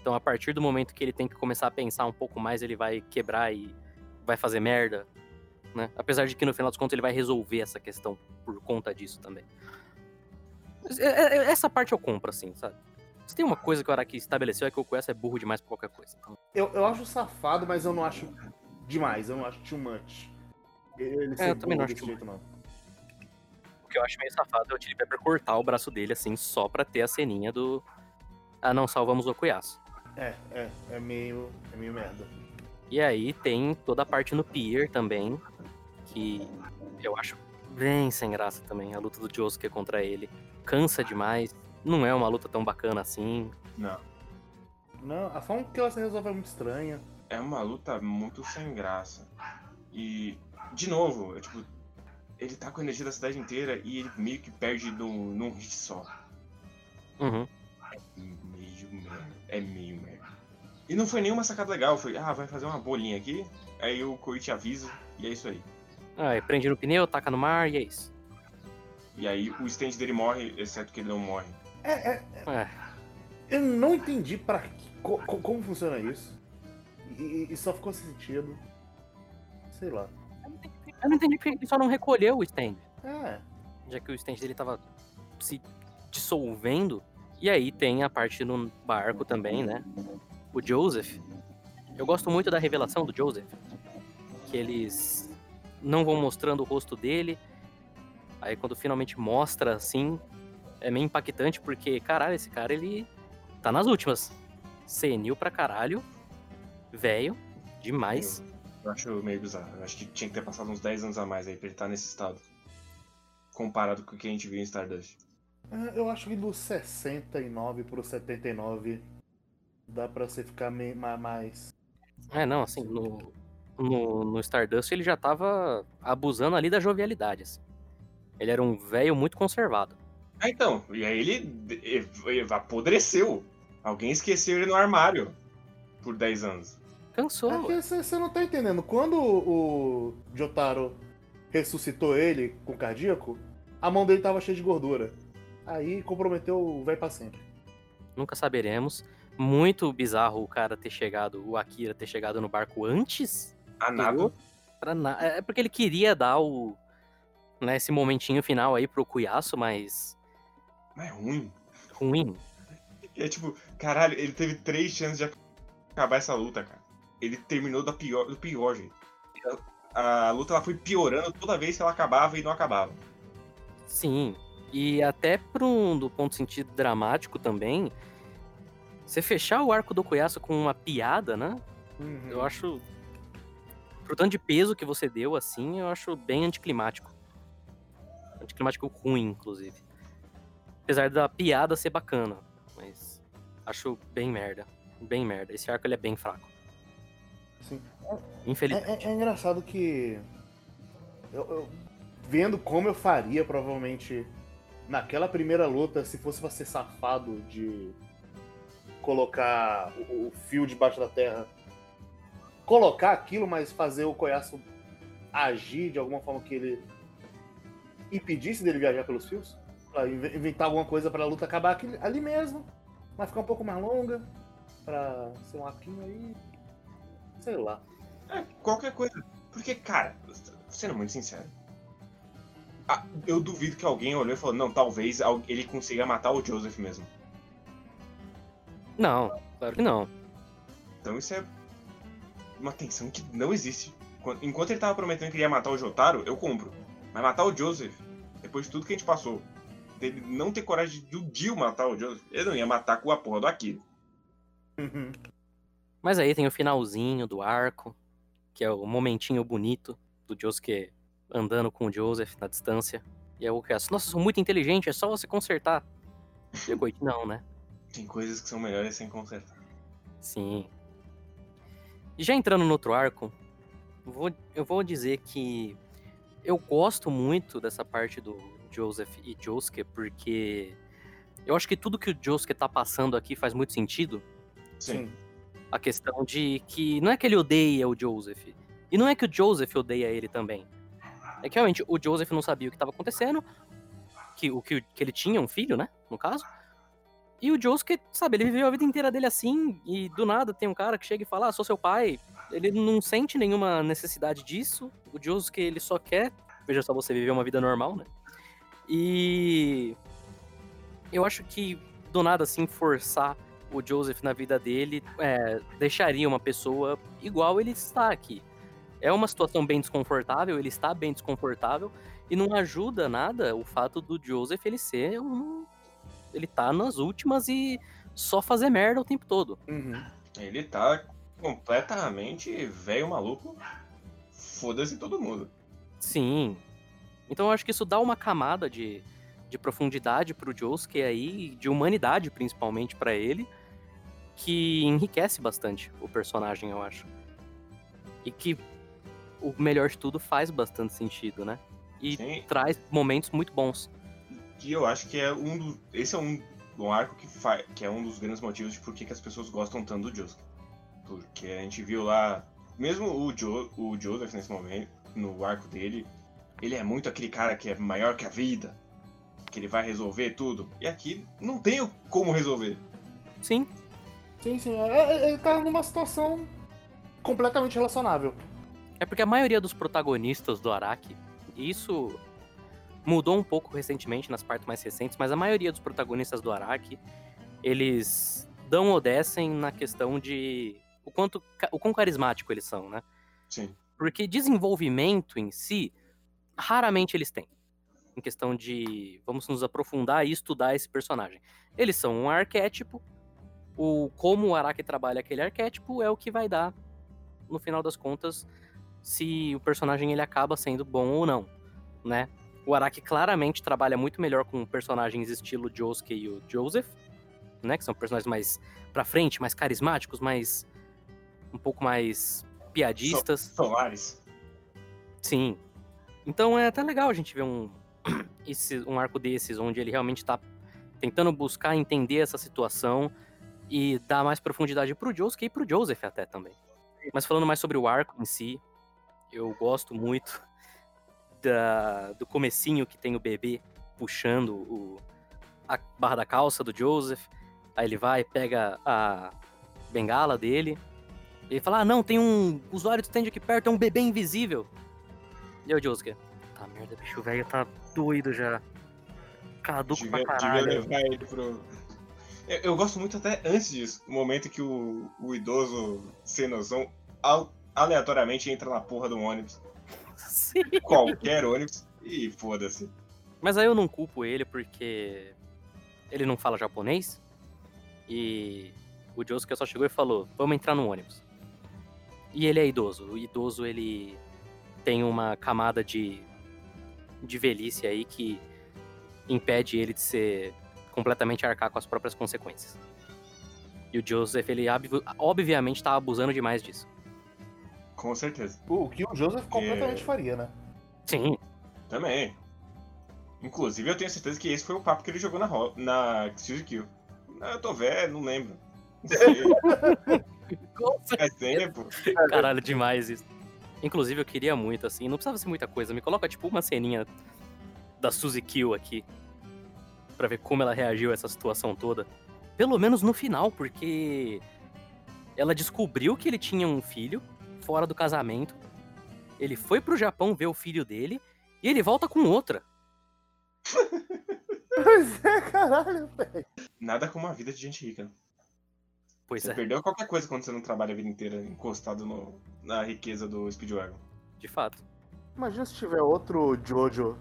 [0.00, 2.62] Então, a partir do momento que ele tem que começar a pensar um pouco mais,
[2.62, 3.72] ele vai quebrar e
[4.26, 5.06] vai fazer merda,
[5.74, 5.90] né?
[5.96, 9.20] Apesar de que no final dos contos ele vai resolver essa questão por conta disso
[9.20, 9.44] também.
[10.98, 12.74] É- é- é- Essa parte eu compro, assim, sabe?
[13.26, 15.60] Se tem uma coisa que o Araki estabeleceu é que o Okuyasu é burro demais
[15.60, 16.16] pra qualquer coisa.
[16.18, 18.28] Então, Eu, eu acho safado, mas eu não acho
[18.88, 19.30] demais.
[19.30, 20.28] Eu não acho too much.
[20.98, 22.40] Ele É, eu também não acho jeito, não.
[23.92, 26.68] Que eu acho meio safado é o Chili Pepper cortar o braço dele, assim, só
[26.68, 27.82] pra ter a ceninha do...
[28.60, 29.80] Ah, não, salvamos o Okuyasu.
[30.16, 32.26] É, é, é meio, é meio merda.
[32.90, 35.40] E aí tem toda a parte no pier também,
[36.06, 36.48] que
[37.02, 37.36] eu acho
[37.70, 40.28] bem sem graça também, a luta do Josuke contra ele.
[40.64, 43.50] Cansa demais, não é uma luta tão bacana assim.
[43.76, 43.98] Não.
[45.02, 47.00] Não, a forma que ela se resolve é muito estranha.
[47.28, 49.28] É uma luta muito sem graça.
[49.92, 50.38] E,
[50.72, 51.64] de novo, é, tipo,
[52.42, 55.52] ele tá com a energia da cidade inteira e ele meio que perde num, num
[55.54, 56.04] hit só.
[57.20, 57.46] Uhum.
[58.16, 59.26] Meio merda.
[59.48, 60.26] É meio merda.
[60.88, 63.46] E não foi nenhuma sacada legal, foi, ah, vai fazer uma bolinha aqui,
[63.80, 65.62] aí o Koichi avisa, e é isso aí.
[66.18, 68.12] Ah, prende no pneu, taca no mar e é isso.
[69.16, 71.46] E aí o stand dele morre, exceto que ele não morre.
[71.84, 72.68] É, é, É,
[73.50, 76.38] eu não entendi pra que- co- co- como funciona isso.
[77.18, 78.58] E, e só ficou sem sentido.
[79.78, 80.08] Sei lá.
[81.02, 82.76] Eu não entendi porque ele só não recolheu o stand.
[83.04, 83.38] É.
[83.90, 84.78] já que o stand dele tava
[85.40, 85.60] se
[86.10, 87.02] dissolvendo.
[87.40, 89.82] E aí tem a parte no barco também, né?
[90.52, 91.18] O Joseph.
[91.98, 93.52] Eu gosto muito da revelação do Joseph.
[94.46, 95.28] Que eles
[95.82, 97.36] não vão mostrando o rosto dele.
[98.40, 100.18] Aí quando finalmente mostra assim,
[100.80, 103.06] é meio impactante porque, caralho, esse cara ele
[103.60, 104.32] tá nas últimas.
[104.86, 106.02] Senil pra caralho.
[106.92, 107.36] Velho.
[107.80, 108.42] Demais.
[108.84, 109.68] Eu acho meio bizarro.
[109.76, 111.74] Eu acho que tinha que ter passado uns 10 anos a mais aí pra ele
[111.74, 112.38] estar nesse estado.
[113.54, 115.16] Comparado com o que a gente viu em Stardust.
[115.70, 119.00] É, Eu acho que do 69 pro 79
[119.86, 121.72] dá pra você ficar mais.
[122.30, 123.32] É, não, assim, no,
[123.78, 127.60] no, no Stardust ele já tava abusando ali da jovialidade, assim.
[128.40, 129.94] Ele era um velho muito conservado.
[130.40, 130.82] Ah, então.
[130.90, 133.44] E aí ele ev- apodreceu.
[133.84, 135.32] Alguém esqueceu ele no armário
[136.02, 136.78] por 10 anos.
[137.12, 137.52] Cansou.
[137.52, 138.82] É que você não tá entendendo.
[138.82, 140.96] Quando o Jotaro
[141.50, 143.38] ressuscitou ele com cardíaco,
[143.80, 145.12] a mão dele tava cheia de gordura.
[145.66, 147.40] Aí comprometeu o velho pra sempre.
[148.16, 149.04] Nunca saberemos.
[149.38, 153.56] Muito bizarro o cara ter chegado, o Akira ter chegado no barco antes.
[153.80, 154.32] A nada.
[154.78, 155.20] Pra na...
[155.20, 156.76] É porque ele queria dar o.
[157.60, 160.18] Né, esse momentinho final aí pro Cuiaço, mas.
[160.96, 161.52] Mas é ruim.
[161.92, 162.36] ruim.
[163.16, 165.30] É tipo, caralho, ele teve três chances de
[165.92, 166.81] acabar essa luta, cara.
[167.22, 168.92] Ele terminou da pior, do pior jeito.
[169.94, 172.92] A, a luta ela foi piorando toda vez que ela acabava e não acabava.
[173.86, 174.34] Sim.
[174.72, 177.92] E até pro, do ponto de sentido dramático também.
[179.06, 181.56] Você fechar o arco do Cuiaço com uma piada, né?
[182.00, 182.28] Uhum.
[182.28, 182.80] Eu acho.
[184.04, 187.14] Pro tanto de peso que você deu, assim, eu acho bem anticlimático.
[188.40, 189.76] Anticlimático ruim, inclusive.
[190.82, 192.38] Apesar da piada ser bacana.
[192.74, 193.22] Mas
[193.64, 194.66] acho bem merda.
[195.00, 195.52] Bem merda.
[195.52, 196.51] Esse arco ele é bem fraco.
[197.62, 197.80] Sim.
[198.46, 198.90] Infelizmente.
[198.90, 200.18] É, é- é engraçado que.
[201.32, 201.68] eu- eu-
[202.28, 204.26] vendo como eu faria, provavelmente,
[204.88, 207.90] naquela primeira luta, se fosse pra ser safado de
[209.00, 211.46] colocar o, o fio debaixo da terra.
[212.66, 214.60] Colocar aquilo, mas fazer o Koyasu
[215.32, 216.82] agir de alguma forma que ele
[218.10, 219.56] impedisse dele viajar pelos fios.
[220.34, 222.64] Inventar alguma coisa pra luta acabar aqui- ali mesmo.
[223.16, 224.22] Mas ficar um pouco mais longa.
[224.84, 226.34] Pra ser um arquinho aí.
[227.42, 227.80] Sei lá.
[228.30, 229.22] É, qualquer coisa.
[229.50, 230.16] Porque, cara,
[230.70, 231.44] sendo muito sincero.
[232.88, 236.42] ah, eu duvido que alguém olhou e falou, não, talvez al- ele consiga matar o
[236.44, 237.06] Joseph mesmo.
[238.98, 240.08] Não, claro que não.
[241.00, 241.44] Então isso é
[242.60, 243.94] uma tensão que não existe.
[244.22, 246.72] Quan- Enquanto ele tava prometendo que ele ia matar o Jotaro, eu compro.
[247.12, 247.94] Mas matar o Joseph,
[248.40, 249.42] depois de tudo que a gente passou,
[249.98, 253.10] dele não ter coragem de o Dio matar o Joseph, ele não ia matar com
[253.10, 253.78] a porra do Akira.
[254.78, 255.12] Uhum.
[256.02, 257.96] Mas aí tem o finalzinho do arco,
[258.52, 260.92] que é o momentinho bonito do Josuke
[261.32, 263.02] andando com o Joseph na distância.
[263.38, 265.84] E é o que nossa, eu sou muito inteligente, é só você consertar.
[266.68, 267.42] E o não, né?
[267.92, 269.56] Tem coisas que são melhores sem consertar.
[270.20, 270.66] Sim.
[272.18, 273.32] E já entrando no outro arco,
[274.04, 275.76] vou, eu vou dizer que
[276.44, 278.36] eu gosto muito dessa parte do
[278.70, 280.74] Joseph e Josuke, porque
[281.46, 284.22] eu acho que tudo que o Josuke tá passando aqui faz muito sentido.
[284.78, 285.10] Sim.
[285.72, 288.46] A questão de que não é que ele odeia o Joseph.
[288.90, 290.64] E não é que o Joseph odeia ele também.
[291.42, 293.42] É que realmente o Joseph não sabia o que estava acontecendo,
[294.36, 295.88] que, o, que, que ele tinha um filho, né?
[296.10, 296.44] No caso.
[297.40, 300.68] E o Joseph, sabe, ele viveu a vida inteira dele assim, e do nada tem
[300.68, 302.20] um cara que chega e fala, ah, sou seu pai.
[302.52, 304.92] Ele não sente nenhuma necessidade disso.
[305.12, 306.30] O Joseph, ele só quer,
[306.66, 308.04] veja só você viver uma vida normal, né?
[308.88, 309.96] E
[311.12, 311.78] eu acho que
[312.12, 313.36] do nada assim forçar
[313.72, 318.42] o Joseph na vida dele é, deixaria uma pessoa igual ele está aqui.
[319.00, 321.90] É uma situação bem desconfortável, ele está bem desconfortável
[322.30, 325.64] e não ajuda nada o fato do Joseph ele ser um
[326.32, 327.78] ele tá nas últimas e
[328.14, 329.58] só fazer merda o tempo todo.
[329.68, 330.02] Uhum.
[330.38, 331.04] Ele tá
[331.40, 333.56] completamente velho maluco.
[334.30, 335.50] Foda-se todo mundo.
[336.00, 336.56] Sim.
[337.28, 339.02] Então eu acho que isso dá uma camada de,
[339.48, 343.46] de profundidade pro Josuke aí, de humanidade principalmente pra ele,
[344.36, 347.06] que enriquece bastante o personagem, eu acho.
[348.24, 348.56] E que
[349.40, 351.58] o melhor de tudo faz bastante sentido, né?
[352.00, 352.44] E Sim.
[352.46, 353.90] traz momentos muito bons.
[354.58, 356.40] que eu acho que é um do, esse é um,
[356.78, 359.48] um arco que, fa, que é um dos grandes motivos de por que as pessoas
[359.48, 360.42] gostam tanto do Josuke.
[361.04, 362.46] Porque a gente viu lá,
[362.78, 366.06] mesmo o, jo, o Joseph nesse momento, no arco dele,
[366.60, 368.76] ele é muito aquele cara que é maior que a vida,
[369.50, 370.70] que ele vai resolver tudo.
[370.80, 372.78] E aqui não tem como resolver.
[373.42, 373.66] Sim,
[374.42, 374.74] Sim, sim.
[374.74, 376.46] é- é- Ele tá numa situação
[377.22, 378.34] completamente relacionável.
[378.98, 381.16] É porque a maioria dos protagonistas do Araki,
[381.56, 382.18] e isso
[383.06, 386.98] mudou um pouco recentemente nas partes mais recentes, mas a maioria dos protagonistas do Araki,
[387.62, 393.02] eles dão ou descem na questão de o quanto o quão carismático eles são, né?
[393.48, 393.74] Sim.
[393.96, 395.92] Porque desenvolvimento em si,
[396.56, 397.46] raramente eles têm.
[398.16, 401.40] Em questão de vamos nos aprofundar e estudar esse personagem.
[401.78, 403.00] Eles são um arquétipo.
[403.76, 406.74] O como o Araki trabalha aquele arquétipo é o que vai dar
[407.48, 408.46] no final das contas
[409.02, 411.46] se o personagem ele acaba sendo bom ou não,
[412.04, 412.28] né?
[412.64, 416.86] O Araki claramente trabalha muito melhor com personagens estilo Josuke e o Joseph,
[417.62, 418.60] né, que são personagens mais
[418.92, 420.66] pra frente, mais carismáticos, mais
[421.52, 423.40] um pouco mais piadistas.
[423.40, 424.22] Solares.
[425.20, 425.58] Sim.
[426.24, 427.68] Então é até legal a gente ver um,
[428.46, 430.38] esse, um arco desses, onde ele realmente tá
[431.00, 433.10] tentando buscar entender essa situação
[433.70, 436.54] e dar mais profundidade pro Josuke e pro Joseph até também.
[437.12, 438.60] Mas falando mais sobre o arco em si,
[439.32, 440.42] eu gosto muito
[441.42, 443.60] da, do comecinho que tem o bebê
[443.96, 445.00] puxando o,
[445.68, 447.26] a barra da calça do Joseph.
[447.74, 449.32] Aí ele vai, pega a
[449.90, 450.78] bengala dele.
[451.50, 454.00] E ele fala, ah, não, tem um usuário do stand aqui perto, é um bebê
[454.00, 454.66] invisível.
[455.66, 456.16] E aí o Josuke,
[456.54, 458.60] tá merda, bicho velho tá doido já.
[459.62, 460.66] Caduco pra Devia, devia caralho.
[460.66, 461.60] levar ele pro.
[462.52, 466.86] Eu, eu gosto muito até antes disso, o momento que o, o idoso, sem noção,
[467.22, 469.58] al- aleatoriamente entra na porra do ônibus.
[470.16, 470.60] Sim.
[470.82, 471.86] Qualquer ônibus.
[472.02, 472.90] E foda-se.
[473.40, 475.32] Mas aí eu não culpo ele porque
[476.10, 477.22] ele não fala japonês.
[478.08, 478.70] E
[479.16, 481.22] o Josuke só chegou e falou: Vamos entrar no ônibus.
[482.34, 483.04] E ele é idoso.
[483.06, 484.18] O idoso ele
[484.84, 486.20] tem uma camada de,
[487.22, 488.38] de velhice aí que
[489.28, 490.52] impede ele de ser
[490.92, 492.78] completamente arcar com as próprias consequências.
[493.92, 496.86] E o Joseph, ele ob- obviamente tá abusando demais disso.
[497.96, 498.58] Com certeza.
[498.68, 500.48] O que o Joseph completamente faria, né?
[501.06, 501.36] Sim,
[501.88, 502.34] Também.
[503.42, 506.30] Inclusive, eu tenho certeza que esse foi o papo que ele jogou na, na
[506.64, 506.86] Kill.
[507.40, 508.56] Eu tô velho, não lembro.
[511.06, 511.88] Faz tempo.
[512.30, 513.24] Caralho, demais isso.
[513.82, 515.92] Inclusive, eu queria muito, assim, não precisava ser muita coisa.
[515.92, 517.04] Me coloca, tipo, uma ceninha
[518.00, 519.04] da Suzy Kill aqui.
[520.16, 522.06] Pra ver como ela reagiu a essa situação toda.
[522.56, 524.40] Pelo menos no final, porque
[525.36, 527.22] ela descobriu que ele tinha um filho
[527.62, 528.54] fora do casamento.
[529.40, 531.20] Ele foi pro Japão ver o filho dele
[531.62, 532.62] e ele volta com outra.
[534.74, 536.46] Pois é, caralho, velho.
[536.80, 538.10] Nada como a vida de gente rica.
[539.26, 542.40] Pois Você é, perdeu qualquer coisa quando você não trabalha a vida inteira encostado no-
[542.62, 543.96] na riqueza do Speedwagon.
[544.38, 544.82] de fato.
[545.36, 547.16] Imagina se tiver outro Jojo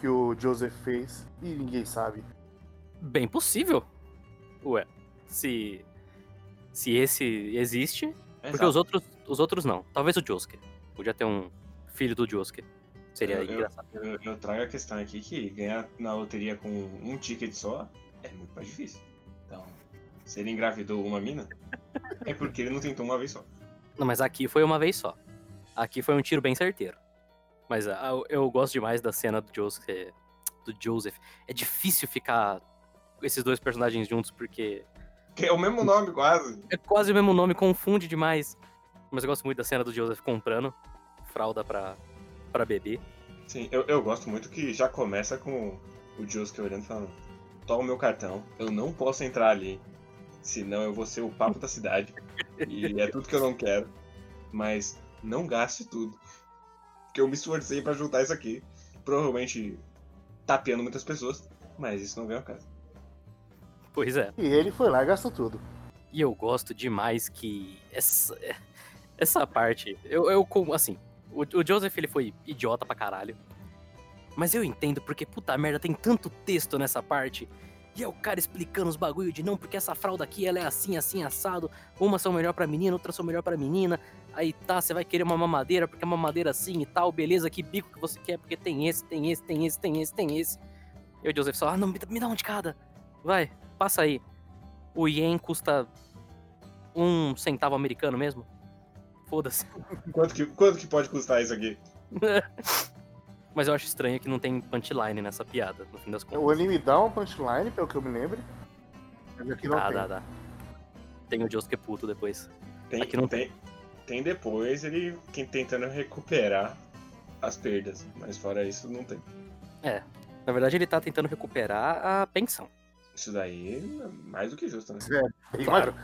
[0.00, 2.22] que o Joseph fez e ninguém sabe.
[3.00, 3.84] Bem possível.
[4.64, 4.86] Ué,
[5.26, 5.84] se.
[6.72, 7.24] Se esse
[7.56, 8.06] existe,
[8.40, 8.68] Porque Exato.
[8.68, 9.84] os outros, os outros não.
[9.92, 10.58] Talvez o Josuke.
[10.94, 11.50] Podia ter um
[11.88, 12.62] filho do Josuke.
[13.12, 13.86] Seria Eu- eu- engraçado.
[13.94, 16.68] Eu, eu trago a questão aqui que ganhar na loteria com
[17.02, 17.88] um ticket só
[18.22, 19.00] é muito mais difícil.
[19.46, 19.64] Então,
[20.24, 21.48] se ele engravidou uma mina,
[22.24, 23.44] é porque ele não tentou uma vez só.
[23.98, 25.16] Não, mas aqui foi uma vez só.
[25.74, 26.96] Aqui foi um tiro bem certeiro.
[27.68, 30.12] Mas ah, eu, eu gosto demais da cena do Josuke,
[30.64, 31.16] do Joseph.
[31.46, 32.60] É difícil ficar
[33.22, 34.84] esses dois personagens juntos porque
[35.34, 36.62] Que é o mesmo nome, quase.
[36.70, 38.56] é quase o mesmo nome, confunde demais.
[39.10, 40.72] Mas eu gosto muito da cena do Joseph comprando
[41.32, 41.96] fralda pra,
[42.52, 43.00] pra bebê.
[43.46, 45.78] Sim, eu, eu gosto muito que já começa com
[46.18, 47.10] o Josuke olhando e falando:
[47.66, 49.80] Toma o meu cartão, eu não posso entrar ali,
[50.42, 52.14] senão eu vou ser o papo da cidade.
[52.68, 53.88] E é tudo que eu não quero.
[54.50, 56.18] Mas não gaste tudo.
[57.08, 58.62] Porque eu me esforcei pra juntar isso aqui.
[59.04, 59.78] Provavelmente
[60.46, 62.66] tapeando muitas pessoas, mas isso não veio ao caso.
[63.92, 64.32] Pois é.
[64.38, 65.60] E ele foi lá e gastou tudo.
[66.12, 68.38] E eu gosto demais que essa,
[69.18, 70.96] essa parte, eu, eu como assim,
[71.32, 73.36] o, o Joseph ele foi idiota pra caralho.
[74.36, 77.48] Mas eu entendo porque puta merda tem tanto texto nessa parte.
[77.96, 80.64] E é o cara explicando os bagulho de não, porque essa fralda aqui ela é
[80.64, 81.70] assim, assim, assado.
[81.98, 83.98] Uma são melhor pra menina, outra são melhor pra menina.
[84.34, 87.50] Aí tá, você vai querer uma mamadeira porque é uma mamadeira assim e tal, beleza,
[87.50, 90.38] que bico que você quer, porque tem esse, tem esse, tem esse, tem esse, tem
[90.38, 90.58] esse.
[91.24, 92.76] E o Joseph só, ah, não, me dá, me dá um de cada.
[93.24, 94.20] Vai, passa aí.
[94.94, 95.86] O ien custa
[96.94, 98.46] um centavo americano mesmo?
[99.26, 99.66] Foda-se.
[100.12, 101.76] Quanto que, quanto que pode custar isso aqui?
[103.54, 106.58] Mas eu acho estranho que não tem punchline nessa piada, no fim das O contas.
[106.58, 108.38] anime dá uma punchline, pelo que eu me lembro.
[109.36, 109.94] Mas aqui não Dá, tem.
[109.94, 110.22] dá, dá.
[111.28, 112.48] Tem o Josuke puto depois.
[112.88, 113.52] Tem, Aqui não tem,
[114.06, 116.76] tem depois ele quem tentando recuperar
[117.42, 119.20] as perdas, mas fora isso não tem.
[120.46, 122.68] Na verdade, ele tá tentando recuperar a pensão.
[123.14, 125.00] Isso daí é mais do que justo, né?
[125.52, 125.94] Bem Claro.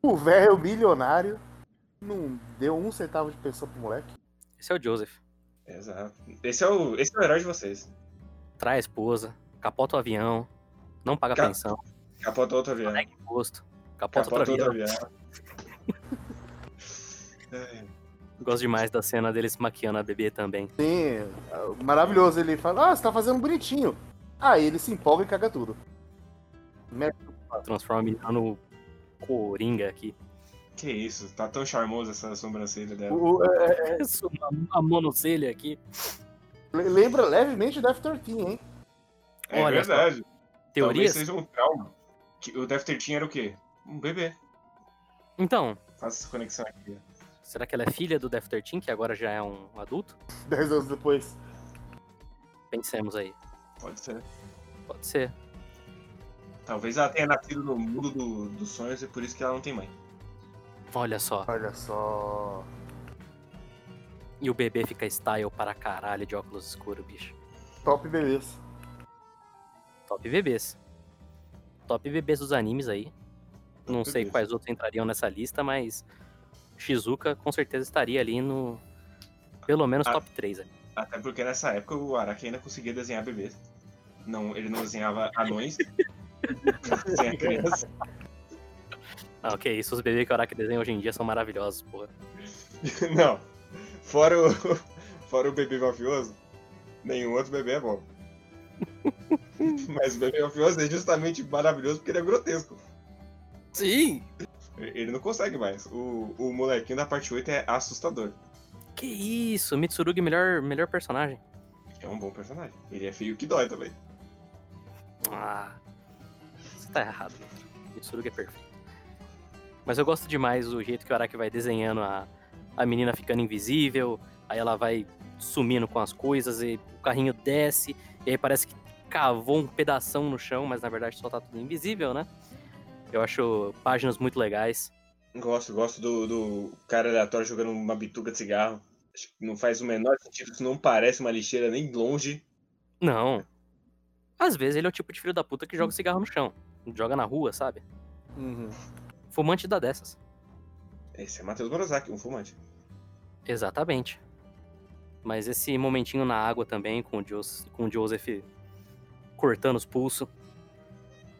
[0.00, 1.38] O velho milionário
[2.00, 4.14] não deu um centavo de pensão pro moleque.
[4.58, 5.18] Esse é o Joseph.
[5.66, 6.12] Exato.
[6.42, 7.90] Esse é o, esse é o herói de vocês.
[8.58, 10.46] Trai a esposa, capota o avião,
[11.04, 11.78] não paga Ca- pensão,
[12.20, 12.92] Capota outro avião.
[12.92, 13.64] paga imposto,
[13.98, 14.86] capota, Capota outro outro avião.
[14.96, 15.10] avião.
[17.52, 17.84] É,
[18.40, 20.68] Gosto demais da cena deles maquiando a bebê também.
[20.78, 21.26] Sim,
[21.82, 22.40] maravilhoso.
[22.40, 23.96] Ele fala, ah, você tá fazendo bonitinho.
[24.38, 25.76] Aí ele se empolga e caga tudo.
[27.64, 28.58] Transforma o menino no
[29.24, 30.14] Coringa aqui.
[30.76, 33.14] Que isso, tá tão charmoso essa sobrancelha dela.
[33.16, 34.30] o- é, Isso,
[34.72, 35.78] a, a monocelha aqui.
[36.72, 38.60] le- lembra levemente Death 13, hein?
[39.48, 39.88] É Olha só.
[39.96, 40.22] verdade.
[40.22, 40.32] Talvez
[40.74, 41.12] Teorias?
[41.14, 41.94] seja um trauma.
[42.40, 43.54] Que o Death 13 era o quê?
[43.86, 44.34] Um bebê.
[45.38, 46.98] Então, Faça essa conexão aqui.
[47.42, 50.14] será que ela é filha do Death 13, que agora já é um adulto?
[50.48, 51.34] Dez anos depois.
[52.70, 53.32] Pensemos aí.
[53.80, 54.22] Pode ser.
[54.86, 55.32] Pode ser.
[56.66, 59.60] Talvez ela tenha nascido no mundo do- dos sonhos e por isso que ela não
[59.60, 59.88] tem mãe.
[60.96, 61.44] Olha só.
[61.46, 62.64] Olha só.
[64.40, 67.34] E o bebê fica style para caralho de óculos escuros, bicho.
[67.84, 68.48] Top beleza.
[70.08, 70.78] Top bebês.
[71.86, 73.12] Top bebês dos animes aí.
[73.86, 74.32] Não sei bebês.
[74.32, 76.02] quais outros entrariam nessa lista, mas
[76.78, 78.80] Shizuka com certeza estaria ali no.
[79.66, 80.12] Pelo menos Ah.
[80.12, 80.60] top 3.
[80.60, 80.70] ali.
[80.96, 83.54] Até porque nessa época o Araki ainda conseguia desenhar bebês.
[84.26, 85.76] Não, ele não desenhava anões.
[87.04, 87.86] desenha criança.
[89.46, 92.08] Ah, ok, isso os bebês que o Araki desenha hoje em dia são maravilhosos, porra.
[93.14, 93.38] Não.
[94.02, 94.52] Fora o,
[95.30, 96.34] fora o bebê mafioso,
[97.04, 98.02] nenhum outro bebê é bom.
[99.88, 102.76] Mas o bebê mafioso é justamente maravilhoso porque ele é grotesco.
[103.72, 104.20] Sim!
[104.78, 105.86] Ele não consegue mais.
[105.86, 108.32] O, o molequinho da parte 8 é assustador.
[108.96, 111.38] Que isso, Mitsurugi, melhor, melhor personagem.
[112.00, 112.74] É um bom personagem.
[112.90, 113.92] Ele é feio que dói também.
[115.30, 115.72] Ah,
[116.76, 117.34] você tá errado.
[117.94, 118.65] Mitsurugi é perfeito.
[119.86, 122.26] Mas eu gosto demais do jeito que o Araki vai desenhando a,
[122.76, 124.18] a menina ficando invisível,
[124.48, 125.06] aí ela vai
[125.38, 127.94] sumindo com as coisas e o carrinho desce,
[128.26, 128.74] e aí parece que
[129.08, 132.26] cavou um pedação no chão, mas na verdade só tá tudo invisível, né?
[133.12, 134.92] Eu acho páginas muito legais.
[135.36, 138.80] Gosto, gosto do, do cara aleatório jogando uma bituca de cigarro.
[139.14, 142.42] Acho que não faz o menor sentido, isso não parece uma lixeira nem longe.
[143.00, 143.44] Não.
[144.38, 146.52] Às vezes ele é o tipo de filho da puta que joga cigarro no chão.
[146.94, 147.82] Joga na rua, sabe?
[148.36, 148.68] Uhum.
[149.36, 150.18] Fumante dá dessas.
[151.12, 152.56] Esse é Matheus Borozaki, um fumante.
[153.46, 154.18] Exatamente.
[155.22, 158.26] Mas esse momentinho na água também, com o, Jos- com o Joseph
[159.36, 160.26] cortando os pulsos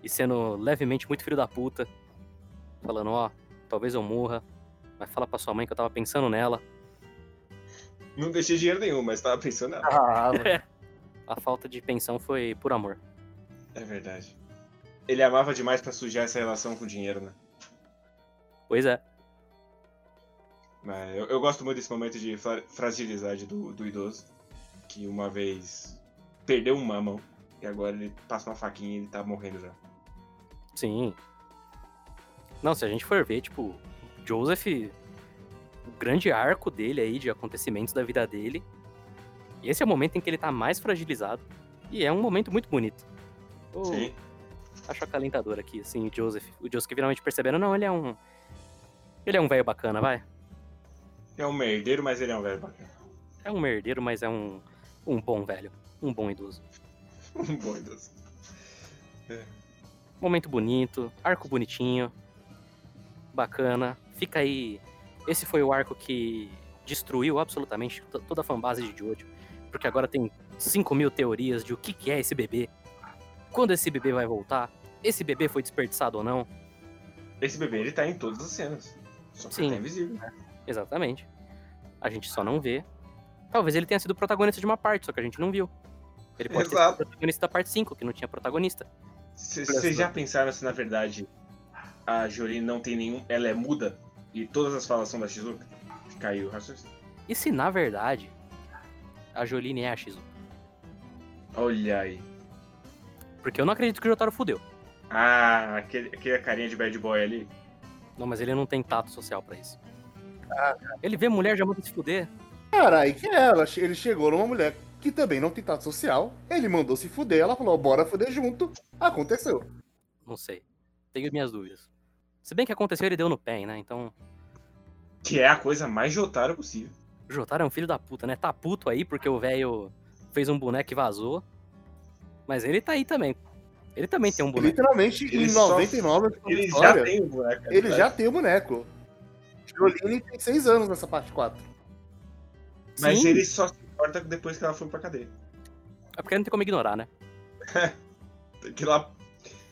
[0.02, 1.88] e sendo levemente muito filho da puta,
[2.82, 3.30] falando: Ó,
[3.66, 4.44] talvez eu morra,
[4.98, 6.60] mas fala pra sua mãe que eu tava pensando nela.
[8.14, 9.86] Não deixei dinheiro nenhum, mas tava pensando nela.
[9.90, 10.62] Ah, mas-
[11.26, 12.98] A falta de pensão foi por amor.
[13.74, 14.36] É verdade.
[15.08, 17.32] Ele amava demais pra sujar essa relação com o dinheiro, né?
[18.68, 19.00] Pois é.
[20.82, 24.24] Mas eu, eu gosto muito desse momento de fra- fragilidade do, do idoso.
[24.88, 26.00] Que uma vez
[26.44, 27.20] perdeu uma mão.
[27.60, 29.72] E agora ele passa uma faquinha e ele tá morrendo já.
[30.74, 31.14] Sim.
[32.62, 33.74] Não, se a gente for ver, tipo,
[34.24, 38.62] Joseph, o grande arco dele aí de acontecimentos da vida dele.
[39.62, 41.42] Esse é o momento em que ele tá mais fragilizado.
[41.90, 43.04] E é um momento muito bonito.
[43.74, 44.14] Eu Sim.
[44.86, 46.46] acho acalentador aqui, assim, o Joseph.
[46.60, 48.16] O Joseph finalmente percebendo, não, ele é um.
[49.26, 50.22] Ele é um velho bacana, vai.
[51.36, 52.88] É um merdeiro, mas ele é um velho bacana.
[53.44, 54.60] É um merdeiro, mas é um.
[55.06, 55.70] Um bom velho.
[56.02, 56.62] Um bom idoso.
[57.36, 58.10] Um bom Deus.
[60.18, 62.10] Momento bonito, arco bonitinho,
[63.34, 63.94] bacana.
[64.14, 64.80] Fica aí.
[65.28, 66.50] Esse foi o arco que
[66.86, 69.26] destruiu absolutamente to- toda a fanbase de Jojo.
[69.70, 72.70] Porque agora tem 5 mil teorias de o que, que é esse bebê.
[73.52, 74.70] Quando esse bebê vai voltar?
[75.04, 76.46] Esse bebê foi desperdiçado ou não?
[77.38, 78.95] Esse bebê, ele tá em todas as cenas.
[79.36, 79.62] Só que Sim.
[79.66, 80.20] ele tá invisível.
[80.66, 81.28] Exatamente.
[82.00, 82.84] A gente só não vê.
[83.52, 85.68] Talvez ele tenha sido protagonista de uma parte, só que a gente não viu.
[86.38, 86.96] Ele pode ter Exato.
[86.96, 88.86] sido protagonista da parte 5, que não tinha protagonista.
[89.34, 91.28] Vocês já pensaram se na verdade
[92.06, 93.24] a Jolie não tem nenhum.
[93.28, 93.98] Ela é muda
[94.32, 95.66] e todas as falas são da Shizuka?
[96.18, 96.96] Caiu o raciocínio.
[97.28, 98.30] E se na verdade
[99.34, 100.20] a Jolene é a Shizu?
[101.54, 102.20] Olha aí.
[103.42, 104.60] Porque eu não acredito que o Jotaro fudeu.
[105.10, 107.48] Ah, aquele, aquele carinha de bad boy ali.
[108.18, 109.78] Não, mas ele não tem tato social pra isso.
[111.02, 112.28] Ele vê mulher já manda se fuder.
[112.70, 116.32] Cara, aí que é, ela, ele chegou numa mulher que também não tem tato social,
[116.50, 118.72] ele mandou se fuder, ela falou, bora fuder junto.
[118.98, 119.64] Aconteceu.
[120.26, 120.62] Não sei.
[121.12, 121.88] Tenho minhas dúvidas.
[122.42, 123.78] Se bem que aconteceu, ele deu no pé, né?
[123.78, 124.12] Então,
[125.22, 126.90] Que é a coisa mais Jotaro possível.
[127.28, 128.36] Jotaro é um filho da puta, né?
[128.36, 129.92] Tá puto aí porque o velho
[130.32, 131.42] fez um boneco e vazou.
[132.46, 133.34] Mas ele tá aí também.
[133.96, 134.68] Ele também tem um boneco.
[134.68, 137.62] Literalmente, Ele em só- 99 da Ele história, já tem o boneco.
[137.64, 137.96] é ele verdade.
[137.96, 138.86] já tem o boneco.
[139.74, 141.62] Jolene tem 6 anos nessa parte 4.
[143.00, 145.28] Mas Sim, ele só se importa depois que ela foi pra cadeia.
[146.16, 147.08] É porque não tem como ignorar, né?
[148.60, 149.10] Tem que ir lá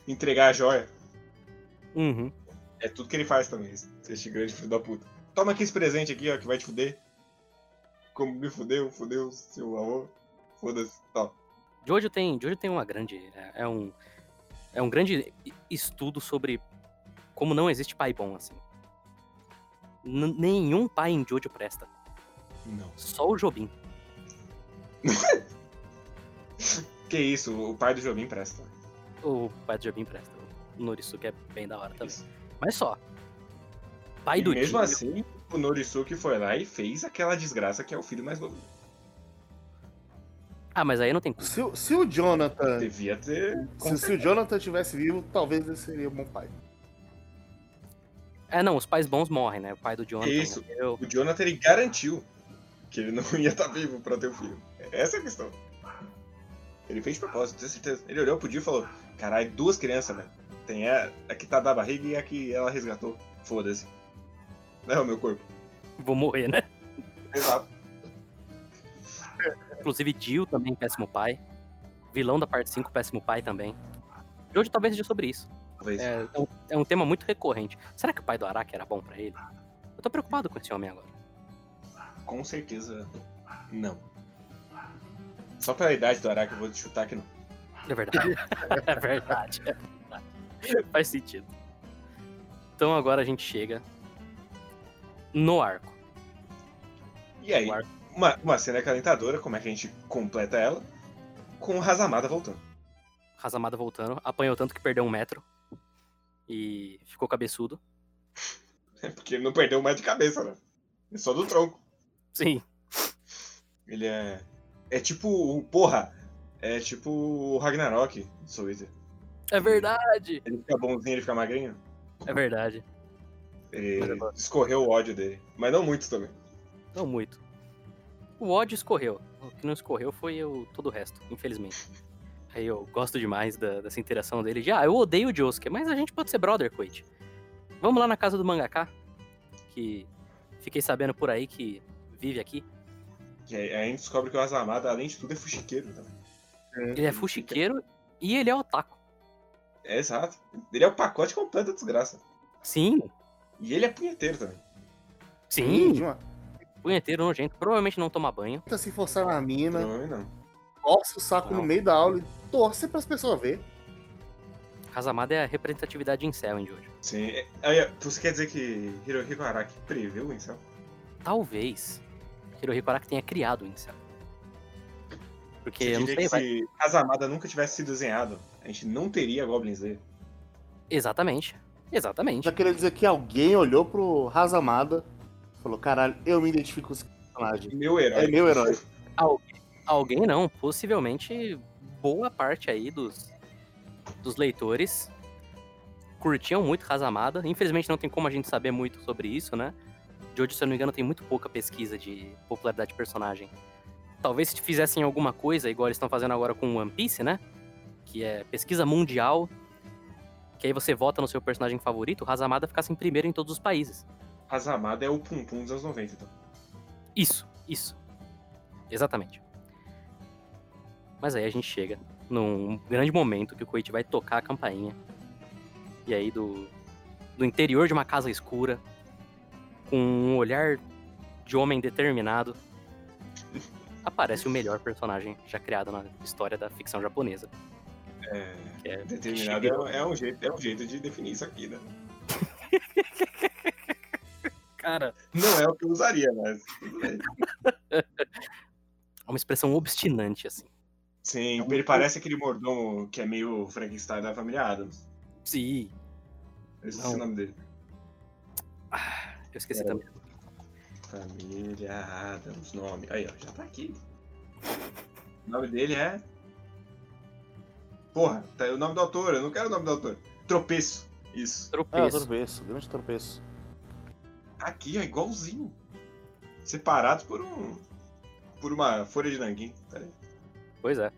[0.07, 0.87] entregar a joia.
[1.95, 2.31] Uhum.
[2.79, 5.05] É tudo que ele faz também, esse grande filho da puta.
[5.33, 6.97] Toma aqui esse presente aqui, ó, que vai te fuder.
[8.13, 10.07] Como me fudeu, fudeu seu avô.
[10.61, 11.01] Foda-se.
[11.13, 11.29] Tá.
[11.87, 13.17] Jojo tem, Jojo tem uma grande.
[13.35, 13.91] É, é um.
[14.75, 15.33] É um grande
[15.69, 16.61] estudo sobre
[17.33, 18.53] como não existe pai bom, assim.
[20.03, 21.87] N- nenhum pai em Jojo presta.
[22.65, 22.91] Não.
[22.95, 23.67] Só o Jobim.
[27.09, 28.63] Que isso, o pai do Jobim presta.
[29.23, 30.31] O pai do Jobim presta.
[30.77, 32.07] O Norisuke é bem da hora também.
[32.07, 32.25] Isso.
[32.59, 32.97] Mas só.
[34.23, 37.93] Pai E do mesmo Dio- assim, o Norisuke foi lá e fez aquela desgraça que
[37.93, 38.55] é o filho mais novo.
[40.77, 41.49] Ah, mas aí não tem culpa.
[41.49, 42.77] Se, o- se o Jonathan.
[42.79, 43.65] Devia ter.
[43.79, 46.49] Se, se o Jonathan tivesse vivo, talvez ele seria um bom pai.
[48.49, 49.73] É, não, os pais bons morrem, né?
[49.73, 50.61] O pai do Jonathan Isso.
[50.61, 50.99] morreu.
[51.01, 52.21] O Jonathan ele garantiu
[52.91, 54.61] que ele não ia estar vivo pra ter o filho.
[54.91, 55.49] Essa é a questão.
[56.89, 58.03] Ele fez de propósito, tenho certeza.
[58.07, 60.29] Ele olhou pro Dio e falou: Caralho, duas crianças, velho.
[60.67, 63.17] Tem a, a que tá da barriga e a que ela resgatou.
[63.43, 63.87] Foda-se.
[64.85, 65.41] Não é o meu corpo.
[65.99, 66.63] Vou morrer, né?
[67.33, 67.67] Exato.
[69.85, 71.39] Inclusive, Dio também, péssimo pai.
[72.11, 73.75] Vilão da parte 5, péssimo pai também.
[74.51, 75.47] Jojo talvez seja sobre isso.
[75.77, 76.01] Talvez.
[76.01, 77.77] É, é um, é um tema muito recorrente.
[77.95, 79.35] Será que o pai do Araki era bom pra ele?
[79.95, 81.05] Eu tô preocupado com esse homem agora.
[82.25, 83.07] Com certeza,
[83.71, 83.99] não.
[85.59, 87.23] Só pela idade do Araki, eu vou te chutar que não.
[87.87, 88.33] É verdade.
[88.87, 89.61] é verdade.
[89.67, 90.89] é verdade.
[90.91, 91.45] Faz sentido.
[92.75, 93.83] Então agora a gente chega
[95.31, 95.93] no arco.
[97.43, 97.89] E aí, O arco.
[98.15, 100.81] Uma, uma cena acalentadora, como é que a gente completa ela?
[101.59, 102.59] Com o Hazamada voltando.
[103.37, 105.43] Razamada voltando, apanhou tanto que perdeu um metro.
[106.47, 107.79] E ficou cabeçudo.
[109.15, 110.53] Porque ele não perdeu mais de cabeça, né?
[111.11, 111.79] É só do tronco.
[112.33, 112.61] Sim.
[113.87, 114.41] Ele é.
[114.89, 115.27] É tipo.
[115.29, 116.13] o- Porra!
[116.61, 118.89] É tipo o Ragnarok Soul Eater.
[119.51, 120.41] É verdade.
[120.45, 121.77] Ele fica bonzinho, ele fica magrinho.
[122.25, 122.83] É verdade.
[123.71, 125.39] Ele escorreu o ódio dele.
[125.57, 126.29] Mas não muito também.
[126.95, 127.39] Não muito.
[128.45, 129.19] O ódio escorreu.
[129.41, 131.87] O que não escorreu foi o, todo o resto, infelizmente.
[132.53, 134.61] Aí eu gosto demais da- dessa interação dele.
[134.61, 137.03] De, ah, eu odeio o Josuke, mas a gente pode ser brother, Koichi.
[137.81, 138.87] Vamos lá na casa do mangaka,
[139.71, 140.07] que
[140.61, 141.81] fiquei sabendo por aí que
[142.19, 142.63] vive aqui.
[143.49, 146.13] E aí a gente descobre que o Azamada, além de tudo, é fuxiqueiro também.
[146.91, 147.83] Ele é fuxiqueiro
[148.21, 148.97] e ele é otaku.
[149.83, 150.37] É exato.
[150.73, 152.19] Ele é o pacote completo da desgraça.
[152.63, 153.01] Sim,
[153.59, 154.57] E ele é punheteiro também.
[155.49, 156.17] sim, Tenta
[156.85, 157.55] punheteiro nojento.
[157.57, 158.61] Provavelmente não toma banho.
[158.77, 160.27] se forçar na mina, Não, não.
[160.83, 161.61] torce o saco Não.
[161.61, 163.59] no meio da aula e torce pras pessoas ver.
[164.93, 166.89] Hazamada é a representatividade em céu em Jojo.
[167.01, 167.25] Sim.
[167.25, 170.57] é- Aí, você quer dizer que Hirohiko Araki preveu o incel?
[171.23, 171.99] Talvez
[172.61, 173.95] Hirohiko Araki tenha criado o incel.
[175.63, 176.67] Porque Você eu não diria sei, que vai...
[176.77, 179.97] se Azamada nunca tivesse sido desenhado, a gente não teria Goblin Slayer.
[180.89, 181.55] Exatamente.
[181.91, 182.45] Exatamente.
[182.45, 185.03] Já queria dizer que alguém olhou pro Razamada
[185.65, 187.75] falou: caralho, eu me identifico com esse personagem.
[187.75, 188.23] Meu herói.
[188.23, 188.77] É meu herói.
[189.85, 191.59] Alguém não, possivelmente
[192.01, 193.31] boa parte aí dos,
[194.21, 195.09] dos leitores
[196.19, 197.41] curtiam muito Razamada.
[197.45, 199.73] Infelizmente não tem como a gente saber muito sobre isso, né?
[200.35, 203.49] Jojo, se eu não me engano, tem muito pouca pesquisa de popularidade de personagem.
[204.21, 207.39] talvez se fizessem alguma coisa, igual eles estão fazendo agora com One Piece, né?
[208.05, 209.49] Que é pesquisa mundial.
[210.59, 213.53] Que aí você vota no seu personagem favorito, o Hazamada ficasse em primeiro em todos
[213.53, 214.05] os países.
[214.47, 216.27] Razamada é o Pum Pum dos anos 90, então.
[217.15, 217.97] Isso, isso.
[218.89, 219.41] Exatamente.
[221.21, 221.97] Mas aí a gente chega
[222.29, 224.95] num grande momento que o Koichi vai tocar a campainha.
[226.05, 226.67] E aí do,
[227.37, 228.79] do interior de uma casa escura,
[229.89, 230.77] com um olhar
[231.45, 232.55] de homem determinado,
[234.05, 237.49] aparece o melhor personagem já criado na história da ficção japonesa.
[238.27, 241.79] É, é determinado é, é um jeito, é um jeito de definir isso aqui, né?
[244.85, 246.63] Cara, Não é o que eu usaria, mas.
[247.91, 248.03] é
[249.27, 250.65] uma expressão obstinante, assim.
[251.23, 255.07] Sim, ele parece aquele mordomo que é meio Frankenstein da família Adams.
[255.43, 255.89] Sim,
[256.83, 257.15] Eu esqueci Não.
[257.15, 257.55] o nome dele.
[258.91, 259.85] eu esqueci É.
[259.85, 260.05] também.
[261.09, 262.05] Família
[262.35, 263.07] Adams, nome.
[263.09, 263.91] Aí, ó, já tá aqui.
[265.47, 266.21] O nome dele é.
[268.13, 270.15] Porra, tá o nome do autor, eu não quero o nome do autor.
[270.47, 271.09] Tropeço.
[271.33, 271.69] Isso.
[271.69, 272.17] Ah, Tropeço.
[272.19, 273.41] tropeço, grande tropeço.
[274.65, 275.71] Aqui, ó, igualzinho.
[276.63, 277.77] Separados por um.
[278.59, 279.71] Por uma folha de nanguim.
[279.93, 280.11] Aí.
[280.81, 281.11] Pois é.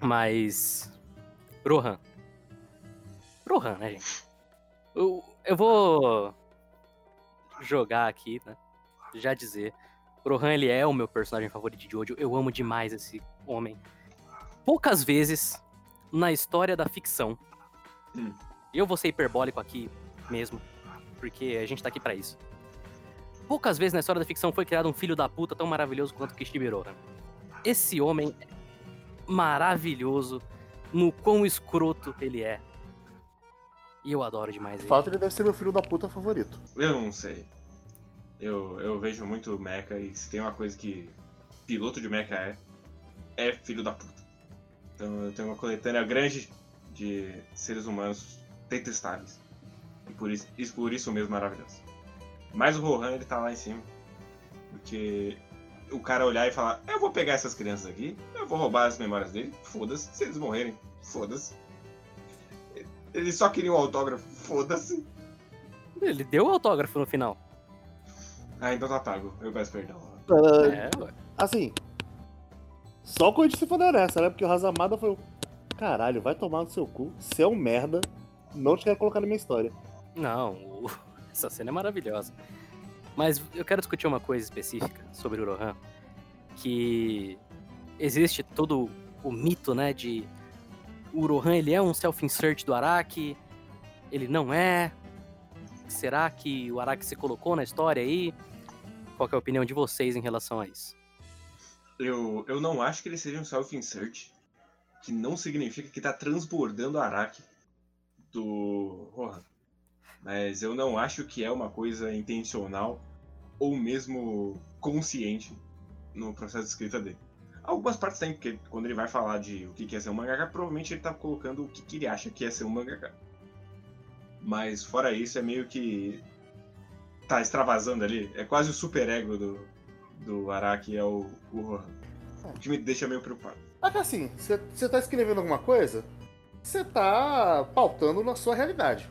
[0.00, 0.90] Mas.
[1.68, 1.98] Rohan.
[3.46, 4.24] Rohan, né, gente?
[4.94, 6.34] Eu, eu vou
[7.60, 8.56] jogar aqui, né?
[9.14, 9.74] Já dizer.
[10.26, 12.14] Rohan, ele é o meu personagem favorito de Jojo.
[12.16, 13.76] Eu amo demais esse homem.
[14.64, 15.62] Poucas vezes
[16.10, 17.38] na história da ficção.
[18.16, 18.32] Hum.
[18.72, 19.90] Eu vou ser hiperbólico aqui
[20.30, 20.58] mesmo.
[21.22, 22.36] Porque a gente tá aqui pra isso.
[23.46, 26.34] Poucas vezes na história da ficção foi criado um filho da puta tão maravilhoso quanto
[26.34, 26.94] Kishibe Rohan.
[27.64, 28.46] Esse homem é
[29.24, 30.42] maravilhoso
[30.92, 32.60] no quão escroto ele é.
[34.04, 34.88] E eu adoro demais De ele.
[34.88, 36.58] fato, ele deve ser meu filho da puta favorito.
[36.76, 37.46] Eu não sei.
[38.40, 41.08] Eu, eu vejo muito mecha e se tem uma coisa que
[41.68, 42.56] piloto de mecha é,
[43.36, 44.20] é filho da puta.
[44.96, 46.50] Então eu tenho uma coletânea grande
[46.92, 49.40] de seres humanos detestáveis.
[50.08, 51.76] E por isso, isso- por isso mesmo maravilhoso.
[52.54, 53.80] Mas o Rohan ele tá lá em cima.
[54.70, 55.36] Porque
[55.90, 58.98] o cara olhar e falar, eu vou pegar essas crianças aqui, eu vou roubar as
[58.98, 61.54] memórias dele, foda-se, se eles morrerem, foda-se.
[63.14, 65.06] Eles só queriam um autógrafo, foda-se.
[66.00, 67.36] Ele deu o autógrafo no final.
[68.60, 69.34] Ah, então tá pago.
[69.40, 69.98] Eu peço perdão.
[70.30, 71.10] É, ué.
[71.36, 71.72] Assim,
[73.04, 74.30] só o Koichi se foder nessa, né?
[74.30, 75.18] Porque o Razamada foi o.
[75.76, 77.12] Caralho, vai tomar no seu cu.
[77.18, 78.00] Você é um merda.
[78.54, 79.72] Não te quero colocar na minha história.
[80.14, 80.90] Não, o-
[81.30, 82.32] essa cena é maravilhosa.
[83.16, 85.76] Mas eu quero discutir uma coisa específica sobre o Rohan.
[86.56, 87.38] Que
[87.98, 88.90] existe todo
[89.22, 90.26] o mito, né, de
[91.12, 93.36] o Rohan ele é um self-insert do Araki,
[94.10, 94.92] ele não é.
[95.88, 98.32] Será que o Araki se colocou na história aí?
[99.16, 100.96] Qual é a opinião de vocês em relação a isso?
[101.98, 104.28] Eu, eu não acho que ele seja um self-insert,
[105.04, 107.42] que não significa que tá transbordando a Araki
[108.32, 109.42] do Rohan.
[110.22, 113.00] Mas eu não acho que é uma coisa intencional
[113.58, 115.56] ou mesmo consciente
[116.14, 117.18] no processo de escrita dele.
[117.62, 120.46] Algumas partes tem, porque quando ele vai falar de o que é ser um mangaka,
[120.46, 123.14] provavelmente ele tá colocando o que, que ele acha que é ser um mangaka.
[124.40, 126.22] Mas fora isso, é meio que
[127.28, 128.30] tá extravasando ali.
[128.34, 129.66] É quase o super ego do,
[130.20, 131.84] do Araki, é o, o Rohan.
[132.44, 133.56] O que me deixa meio preocupado.
[133.82, 136.04] É que assim, você tá escrevendo alguma coisa,
[136.60, 139.08] você tá pautando na sua realidade.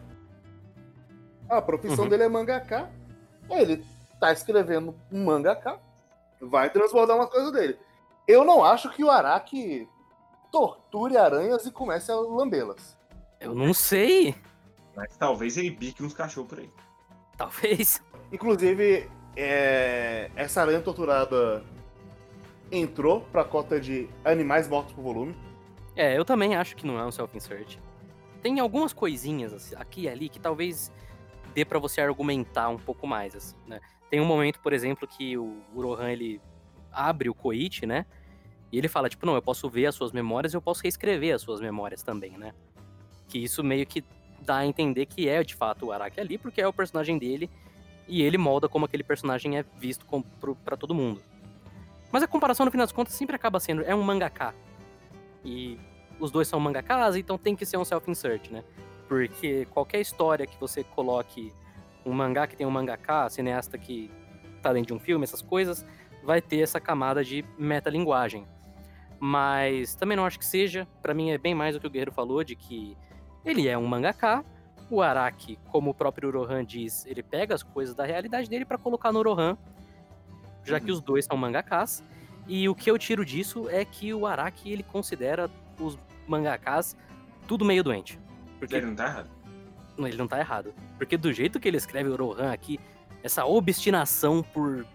[1.52, 2.10] A profissão Uhum.
[2.10, 2.90] dele é mangaka,
[3.50, 3.84] ele
[4.22, 5.78] tá escrevendo um mangaka,
[6.40, 7.78] vai transbordar uma coisa dele.
[8.26, 9.86] Eu não acho que o Araki
[10.50, 12.98] torture aranhas e comece a lambê-las.
[13.38, 14.34] Eu não sei.
[14.96, 16.70] Mas talvez ele bique uns cachorros por aí.
[17.38, 18.02] Talvez.
[18.32, 21.64] Inclusive, é, essa aranha torturada
[22.72, 25.36] entrou pra cota de animais mortos por volume.
[25.98, 27.78] É, eu também acho que não é um self-insert.
[28.42, 30.90] Tem algumas coisinhas assim, aqui e ali que talvez
[31.54, 33.80] dê pra você argumentar um pouco mais, assim, né?
[34.10, 36.42] Tem um momento, por exemplo, que o Rohan ele
[36.92, 38.06] abre o Koichi, né?
[38.72, 41.36] E ele fala, tipo, não, eu posso ver as suas memórias e eu posso reescrever
[41.36, 42.54] as suas memórias também, né?
[43.28, 44.04] Que isso meio que
[44.42, 47.50] dá a entender que é, de fato, o Araki ali, porque é o personagem dele
[48.08, 50.06] e ele molda como aquele personagem é visto
[50.64, 51.22] pra todo mundo.
[52.12, 54.54] Mas a comparação, no final das contas, sempre acaba sendo, é um mangaka.
[55.46, 55.78] E
[56.20, 58.64] os dois são mangakas, então tem que ser um self-insert, né?
[59.12, 61.52] Porque qualquer história que você coloque
[62.06, 64.10] um mangá que tem um mangaka, cineasta que
[64.62, 65.86] tá dentro de um filme, essas coisas,
[66.24, 68.48] vai ter essa camada de metalinguagem.
[69.20, 70.88] Mas também não acho que seja.
[71.02, 72.96] Pra mim é bem mais o que o Guerreiro falou, de que
[73.44, 74.46] ele é um mangaka.
[74.90, 78.78] O Araki, como o próprio Rohan diz, ele pega as coisas da realidade dele pra
[78.78, 79.58] colocar no Rohan,
[80.64, 82.02] já que os dois são mangakas.
[82.48, 86.96] E o que eu tiro disso é que o Araki ele considera os mangakas
[87.46, 88.18] tudo meio doente.
[88.62, 89.30] Porque Ele não tá errado.
[89.98, 90.74] não, ele não tá errado.
[90.98, 92.80] Porque do jeito que ele escreve o Rohan aqui,
[93.24, 94.86] essa obstinação por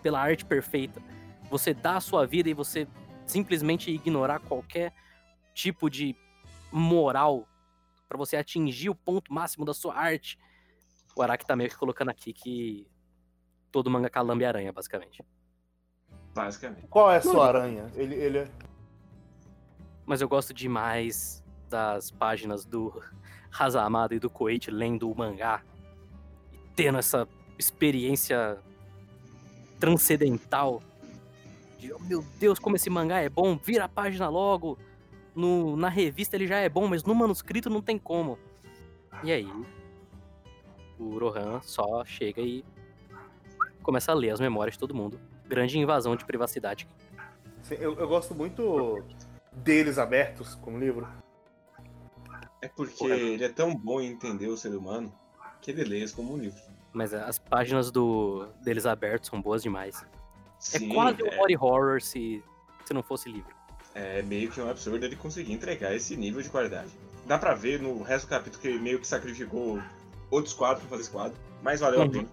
[0.00, 1.02] pela arte perfeita,
[1.50, 2.86] você dá a sua vida e você
[3.26, 4.94] simplesmente ignorar qualquer
[5.52, 6.14] tipo de
[6.70, 7.48] moral
[8.08, 10.38] pra você atingir o ponto máximo da sua arte.
[11.16, 12.86] O Araki tá meio que colocando aqui que
[13.72, 15.24] todo mangaka lambe aranha, basicamente.
[16.32, 16.86] Basicamente.
[16.86, 17.90] Qual é a sua aranha?
[17.96, 18.48] Ele, ele é.
[20.04, 23.02] Mas eu gosto demais das páginas do
[23.58, 25.62] Hazamada e do Koichi lendo o mangá
[26.52, 27.26] e tendo essa
[27.58, 28.58] experiência
[29.78, 30.82] transcendental
[31.78, 34.78] de, oh, meu Deus, como esse mangá é bom, vira a página logo.
[35.34, 38.38] No, na revista ele já é bom, mas no manuscrito não tem como.
[39.22, 39.50] E aí,
[40.98, 42.64] o Rohan só chega e
[43.82, 45.20] começa a ler as memórias de todo mundo.
[45.46, 46.88] Grande invasão de privacidade.
[47.62, 49.02] Sim, Eu, eu gosto muito
[49.52, 51.06] deles abertos como livro.
[52.66, 53.14] É porque Porra.
[53.14, 55.12] ele é tão bom em entender o ser humano
[55.60, 56.60] que ele lê isso como um livro.
[56.92, 60.04] Mas as páginas do deles abertos são boas demais.
[60.58, 62.42] Sim, é quase um é, body horror se,
[62.84, 63.54] se não fosse livro.
[63.94, 66.90] é meio que um absurdo ele conseguir entregar esse nível de qualidade.
[67.26, 69.80] Dá pra ver no resto do capítulo que ele meio que sacrificou
[70.30, 72.10] outros quadros pra fazer esse quadro, mas valeu a Uhum.
[72.10, 72.28] pena.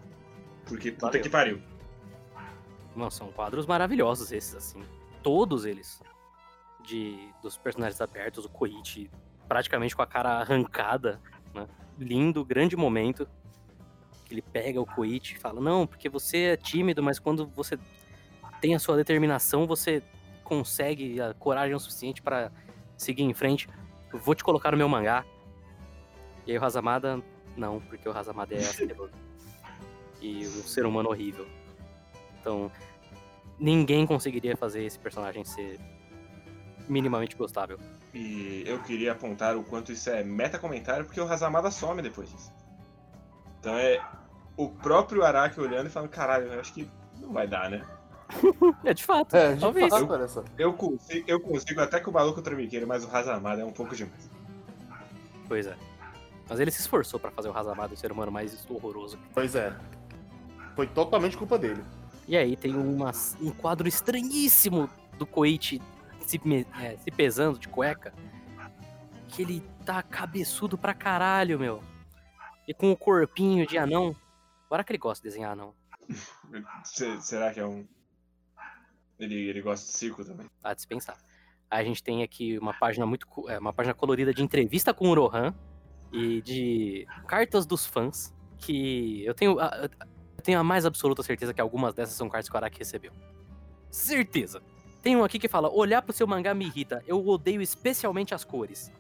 [0.66, 1.22] Porque puta Valeu.
[1.22, 1.62] que pariu.
[2.96, 4.82] Não, são quadros maravilhosos esses, assim.
[5.22, 6.02] Todos eles.
[6.86, 9.10] De, dos personagens abertos, o Koichi
[9.48, 11.20] praticamente com a cara arrancada,
[11.54, 11.68] né?
[11.98, 13.28] Lindo, grande momento.
[14.26, 17.78] Que ele pega o Koichi e fala, não, porque você é tímido, mas quando você
[18.62, 20.02] tem a sua determinação, você
[20.44, 22.52] consegue a coragem o suficiente para
[22.98, 23.68] seguir em frente.
[24.12, 25.26] Eu vou te colocar no meu mangá.
[26.46, 27.22] E aí o Hazamada,
[27.56, 29.14] não, porque o Hazamada é asqueroso.
[30.22, 31.46] e um ser humano horrível.
[32.40, 32.72] Então,
[33.60, 35.80] ninguém conseguiria fazer esse personagem ser
[36.88, 37.80] minimamente gostável.
[38.14, 42.52] E eu queria apontar o quanto isso é meta-comentário, porque o Hazamada some depois disso.
[43.60, 44.00] Então é
[44.56, 46.88] o próprio Araki olhando e falando, caralho, eu acho que
[47.20, 47.86] não vai dar, né?
[48.84, 49.36] É, de fato.
[49.36, 49.90] É, de talvez.
[49.90, 50.44] fato, olha só.
[50.58, 53.96] Eu consigo, eu consigo até com o maluco tramiqueiro, mas o Hazamada é um pouco
[53.96, 54.30] demais.
[55.48, 55.76] Pois é.
[56.50, 59.18] Mas ele se esforçou pra fazer o Hazamada o ser humano mais horroroso.
[59.34, 59.74] Pois é.
[60.76, 61.84] Foi totalmente culpa dele.
[62.28, 63.12] E aí tem uma,
[63.42, 65.82] um quadro estranhíssimo do Koichi
[66.24, 66.40] se,
[66.82, 68.14] é, se pesando de cueca.
[69.30, 71.84] Que ele tá cabeçudo pra caralho, meu.
[72.68, 74.16] E com o corpinho de anão.
[74.68, 75.74] Agora que ele gosta de desenhar anão.
[76.84, 77.86] Se- Será que é um.
[79.20, 80.48] Ele, ele gosta de circo também?
[80.64, 81.18] a dispensar.
[81.70, 85.14] A gente tem aqui uma página muito é, uma página colorida de entrevista com o
[85.16, 85.54] Rohan
[86.12, 89.90] e de cartas dos fãs que eu tenho eu
[90.44, 93.12] tenho a mais absoluta certeza que algumas dessas são cartas que o Araki recebeu.
[93.90, 94.62] Certeza.
[95.04, 97.04] Tem um aqui que fala: "Olhar pro seu mangá me irrita.
[97.06, 98.92] Eu odeio especialmente as cores."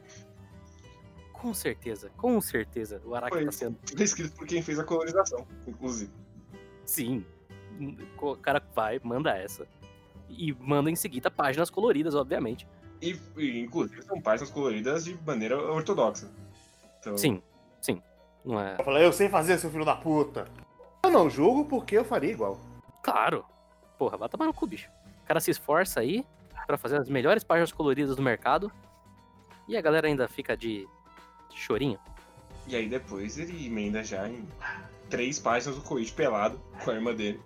[1.32, 3.46] Com certeza, com certeza, o Araki Foi.
[3.46, 6.12] tá sendo Foi escrito por quem fez a colorização, inclusive.
[6.86, 7.26] Sim.
[8.22, 9.68] O cara vai, manda essa.
[10.30, 12.68] E manda em seguida páginas coloridas, obviamente.
[13.02, 16.32] E, e, inclusive são páginas coloridas de maneira ortodoxa.
[17.00, 17.42] Então, Sim,
[17.82, 18.02] sim.
[18.46, 18.76] Não é.
[18.80, 20.48] Eu falei, eu sei fazer, seu filho da puta.
[21.04, 22.60] Eu não julgo porque eu faria igual.
[23.04, 23.44] Claro!
[23.98, 24.90] Porra, vai tomar no cu, bicho.
[25.24, 26.26] O cara se esforça aí
[26.68, 28.72] pra fazer as melhores páginas coloridas do mercado.
[29.68, 30.88] E a galera ainda fica de,
[31.56, 31.98] chorinho.
[32.68, 34.48] E aí depois ele emenda já em
[35.10, 37.40] três páginas do Koichi pelado com a irmã dele.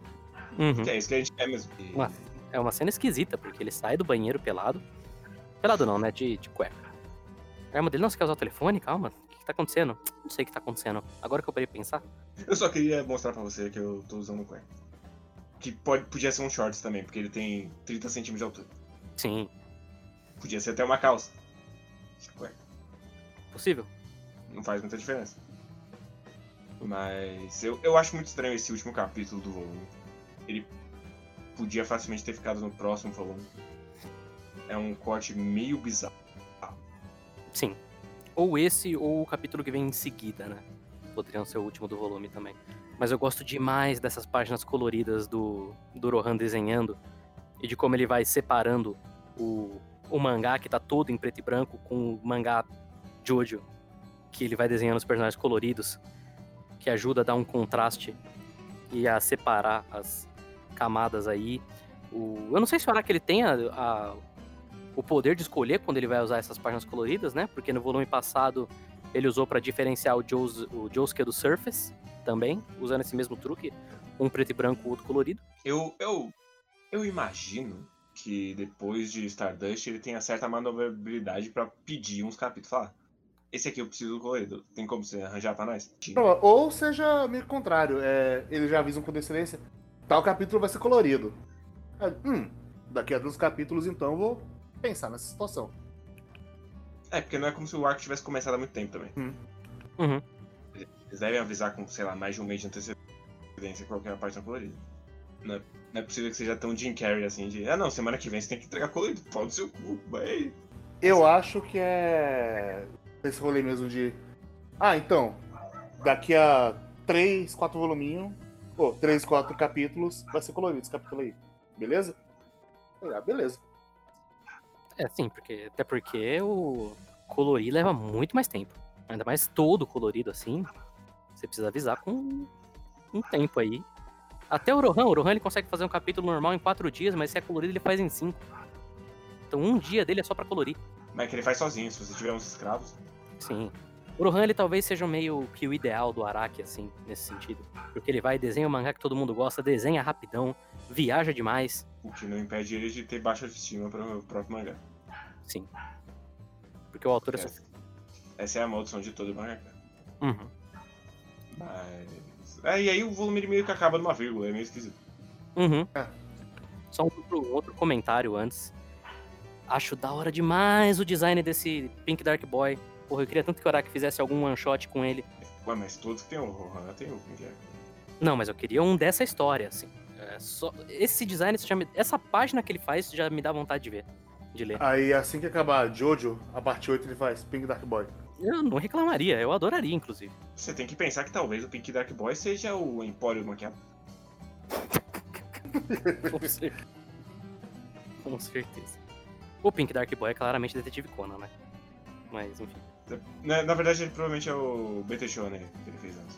[0.57, 0.83] Uhum.
[0.83, 1.71] Que é isso que a gente quer mesmo.
[1.79, 2.09] E- Ué.
[2.51, 4.81] É uma cena esquisita, porque ele sai do banheiro pelado.
[5.61, 6.11] Pelado não, né?
[6.11, 6.73] De, de cueca.
[7.73, 8.79] A irmã dele, não, você quer usar o telefone?
[8.79, 9.97] Calma, o que, que tá acontecendo?
[10.23, 11.03] Não sei o que tá acontecendo.
[11.21, 12.01] Agora que eu parei pra pensar.
[12.47, 14.63] Eu só queria mostrar pra você que eu tô usando o cueca.
[15.59, 18.67] Que pode, podia ser um shorts também, porque ele tem 30 centímetros de altura.
[19.15, 19.49] Sim,
[20.39, 21.31] Podia ser até uma calça.
[22.37, 22.55] Cueca.
[23.51, 23.85] possível.
[24.53, 25.37] Não faz muita diferença.
[26.79, 29.87] Mas eu, eu acho muito estranho esse último capítulo do volume.
[30.47, 30.65] Ele
[31.55, 33.43] podia facilmente ter ficado no próximo volume.
[34.69, 36.13] É um corte meio bizarro.
[37.51, 37.75] Sim.
[38.35, 40.63] Ou esse, ou o capítulo que vem em seguida, né?
[41.15, 42.55] Poderiam ser o último do volume também.
[42.99, 46.97] Mas eu gosto demais dessas páginas coloridas do, do Rohan desenhando.
[47.61, 48.95] E de como ele vai separando
[49.39, 49.79] o,
[50.09, 52.63] o mangá, que tá todo em preto e branco, com o mangá
[53.23, 53.61] Jojo.
[54.31, 55.99] Que ele vai desenhando os personagens coloridos.
[56.79, 58.15] Que ajuda a dar um contraste
[58.91, 60.27] e a separar as
[60.75, 61.61] camadas aí.
[62.11, 64.13] O, eu não sei se o Araki ele tem a- a,
[64.95, 67.47] o poder de escolher quando ele vai usar essas páginas coloridas, né?
[67.53, 68.67] Porque no volume passado
[69.13, 71.93] ele usou para diferenciar o, Joes, o Josuke do Surface
[72.25, 73.71] também, usando esse mesmo truque,
[74.19, 75.41] um preto e branco, outro colorido.
[75.63, 76.31] Eu, eu,
[76.91, 82.69] eu imagino que depois de Stardust ele tenha certa manobrabilidade pra pedir uns capítulos.
[82.69, 82.93] Falar,
[83.51, 84.65] esse aqui eu preciso do colorido.
[84.73, 85.95] Tem como você arranjar pra nós?
[86.15, 87.99] Não, Ou seja, meio que contrário.
[88.01, 89.59] É, eles já avisam com decência.
[90.07, 91.33] Tal capítulo vai ser colorido.
[92.25, 92.49] Hum,
[92.89, 94.41] daqui a dois capítulos, então, eu vou
[94.81, 95.71] pensar nessa situação.
[97.11, 99.11] É, porque não é como se o arco tivesse começado há muito tempo também.
[99.97, 100.21] Uhum.
[101.07, 104.75] Eles devem avisar com, sei lá, mais de um mês de antecedência qualquer aparição colorida.
[105.43, 105.61] Não é,
[105.93, 107.69] não é possível que seja tão Jim Carrey assim de.
[107.69, 109.21] Ah não, semana que vem você tem que entregar colorido.
[109.31, 110.51] Pau do seu cu, vai.
[111.01, 112.85] Eu acho que é.
[113.23, 114.13] Esse rolê mesmo de.
[114.79, 115.35] Ah, então.
[116.03, 118.33] Daqui a 3, 4 voluminhos.
[118.77, 121.33] Ou 3, 4 capítulos, vai ser colorido esse capítulo aí.
[121.77, 122.15] Beleza?
[123.01, 123.57] Ah, beleza.
[124.97, 126.91] É, sim, porque, até porque o
[127.27, 128.73] colorir leva muito mais tempo.
[129.07, 130.65] Ainda mais todo colorido assim.
[131.33, 132.47] Você precisa avisar com
[133.13, 133.81] um tempo aí.
[134.49, 137.31] Até o Rohan, o Rohan ele consegue fazer um capítulo normal em quatro dias, mas
[137.31, 138.39] se é colorido ele faz em cinco.
[139.47, 140.75] Então um dia dele é só pra colorir.
[141.13, 142.95] Mas é que ele faz sozinho, se você tiver uns escravos.
[143.39, 143.71] Sim.
[144.17, 147.63] O Rohan ele talvez seja meio que o ideal do Araki, assim, nesse sentido.
[147.93, 150.55] Porque ele vai, desenha o mangá que todo mundo gosta, desenha rapidão,
[150.89, 151.85] viaja demais.
[152.03, 154.75] O que não impede ele de ter baixa autoestima para o próprio mangá.
[155.45, 155.67] Sim.
[156.91, 157.39] Porque o autor é.
[157.39, 157.63] Essa,
[158.37, 159.59] essa é a maldição de todo mangá.
[160.21, 160.47] Uhum.
[161.57, 162.59] Mas.
[162.63, 164.97] É, e aí o volume meio que acaba numa vírgula, é meio esquisito.
[165.55, 165.87] Uhum.
[165.95, 166.07] É.
[166.91, 168.73] Só um outro, outro comentário antes.
[169.67, 172.77] Acho da hora demais o design desse Pink Dark Boy.
[173.09, 175.25] Porra, eu queria tanto que o Araki fizesse algum one shot com ele.
[175.65, 177.55] Ué, mas todos que tem o Rohan tem o Pink Dark.
[178.19, 179.87] Não, mas eu queria um dessa história, assim.
[180.19, 183.83] É, só, esse design, já me- essa página que ele faz já me dá vontade
[183.83, 184.05] de ver,
[184.53, 184.77] de ler.
[184.81, 188.07] Aí assim que acabar Jojo, a parte 8 ele faz Pink Dark Boy.
[188.39, 190.31] Eu não reclamaria, eu adoraria, inclusive.
[190.55, 193.75] Você tem que pensar que talvez o Pink Dark Boy seja o Empório do Maquiado.
[196.31, 196.87] Com certeza.
[198.23, 198.97] Com certeza.
[199.63, 201.49] O Pink Dark Boy é claramente Detetive Conan, né?
[202.31, 202.75] Mas, enfim,
[203.43, 206.37] Na, na verdade, ele provavelmente é o BT Shonen que ele fez antes.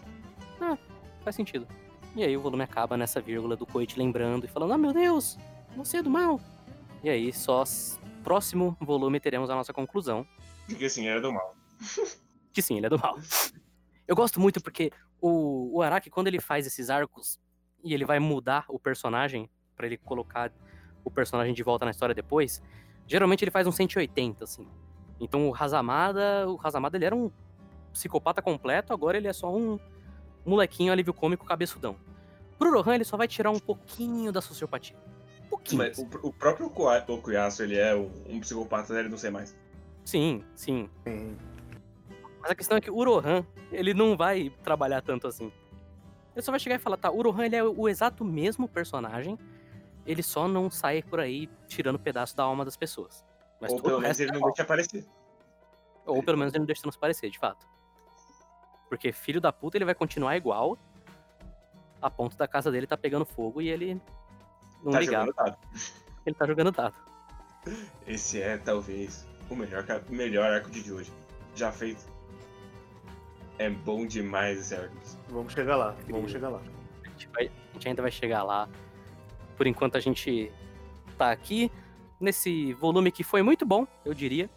[1.23, 1.67] faz sentido.
[2.15, 5.37] E aí o volume acaba nessa vírgula do Koichi lembrando e falando, ah, meu Deus,
[5.75, 6.39] você é do mal.
[7.03, 7.63] E aí, só
[8.23, 10.27] próximo volume teremos a nossa conclusão,
[10.67, 11.55] Porque assim, era do mal.
[12.53, 13.17] que sim, ele é do mal.
[14.07, 14.91] Eu gosto muito porque
[15.21, 17.39] o, o Araki, quando ele faz esses arcos
[17.83, 20.51] e ele vai mudar o personagem pra ele colocar
[21.03, 22.61] o personagem de volta na história depois,
[23.07, 24.67] geralmente ele faz um 180, assim.
[25.19, 27.31] Então o Hazamada, o Hazamada ele era um
[27.93, 29.79] psicopata completo, agora ele é só um
[30.49, 31.95] molequinho alívio cômico cabeçudão.
[32.57, 34.97] Pro Rohan ele só vai tirar um pouquinho da sociopatia.
[35.45, 35.77] Um pouquinho.
[35.77, 39.55] Mas o, o próprio Okuyasu, ele é um, um psicopata dele não sei mais.
[40.03, 40.89] Sim, sim.
[41.07, 41.37] Sim.
[42.41, 45.51] Mas a questão é que o Rohan, ele não vai trabalhar tanto assim.
[46.35, 49.37] Ele só vai chegar e falar, tá, o Rohan ele é o exato mesmo personagem,
[50.05, 53.23] ele só não sai por aí tirando pedaço da alma das pessoas.
[53.61, 55.05] Mas Ou pelo o menos resto ele é não deixa aparecer.
[56.05, 57.67] Ou pelo menos ele não deixa transparecer, de fato.
[58.89, 60.77] Porque filho da puta ele vai continuar igual,
[62.01, 64.01] a ponto da casa dele tá pegando fogo e ele
[64.83, 65.25] não Tá ligava.
[65.27, 65.57] jogando dado.
[66.25, 66.95] Ele tá jogando dado.
[68.05, 71.11] Esse é, talvez, o melhor, melhor arco de hoje.
[71.55, 72.03] Já feito.
[73.57, 74.95] É bom demais esse arco.
[75.29, 76.15] Vamos chegar lá, Incrível.
[76.15, 76.61] vamos chegar lá.
[77.05, 78.69] A gente, vai- a gente ainda vai chegar lá.
[79.57, 80.51] Por enquanto a gente
[81.17, 81.71] tá aqui
[82.19, 84.49] nesse volume que foi muito bom, eu diria.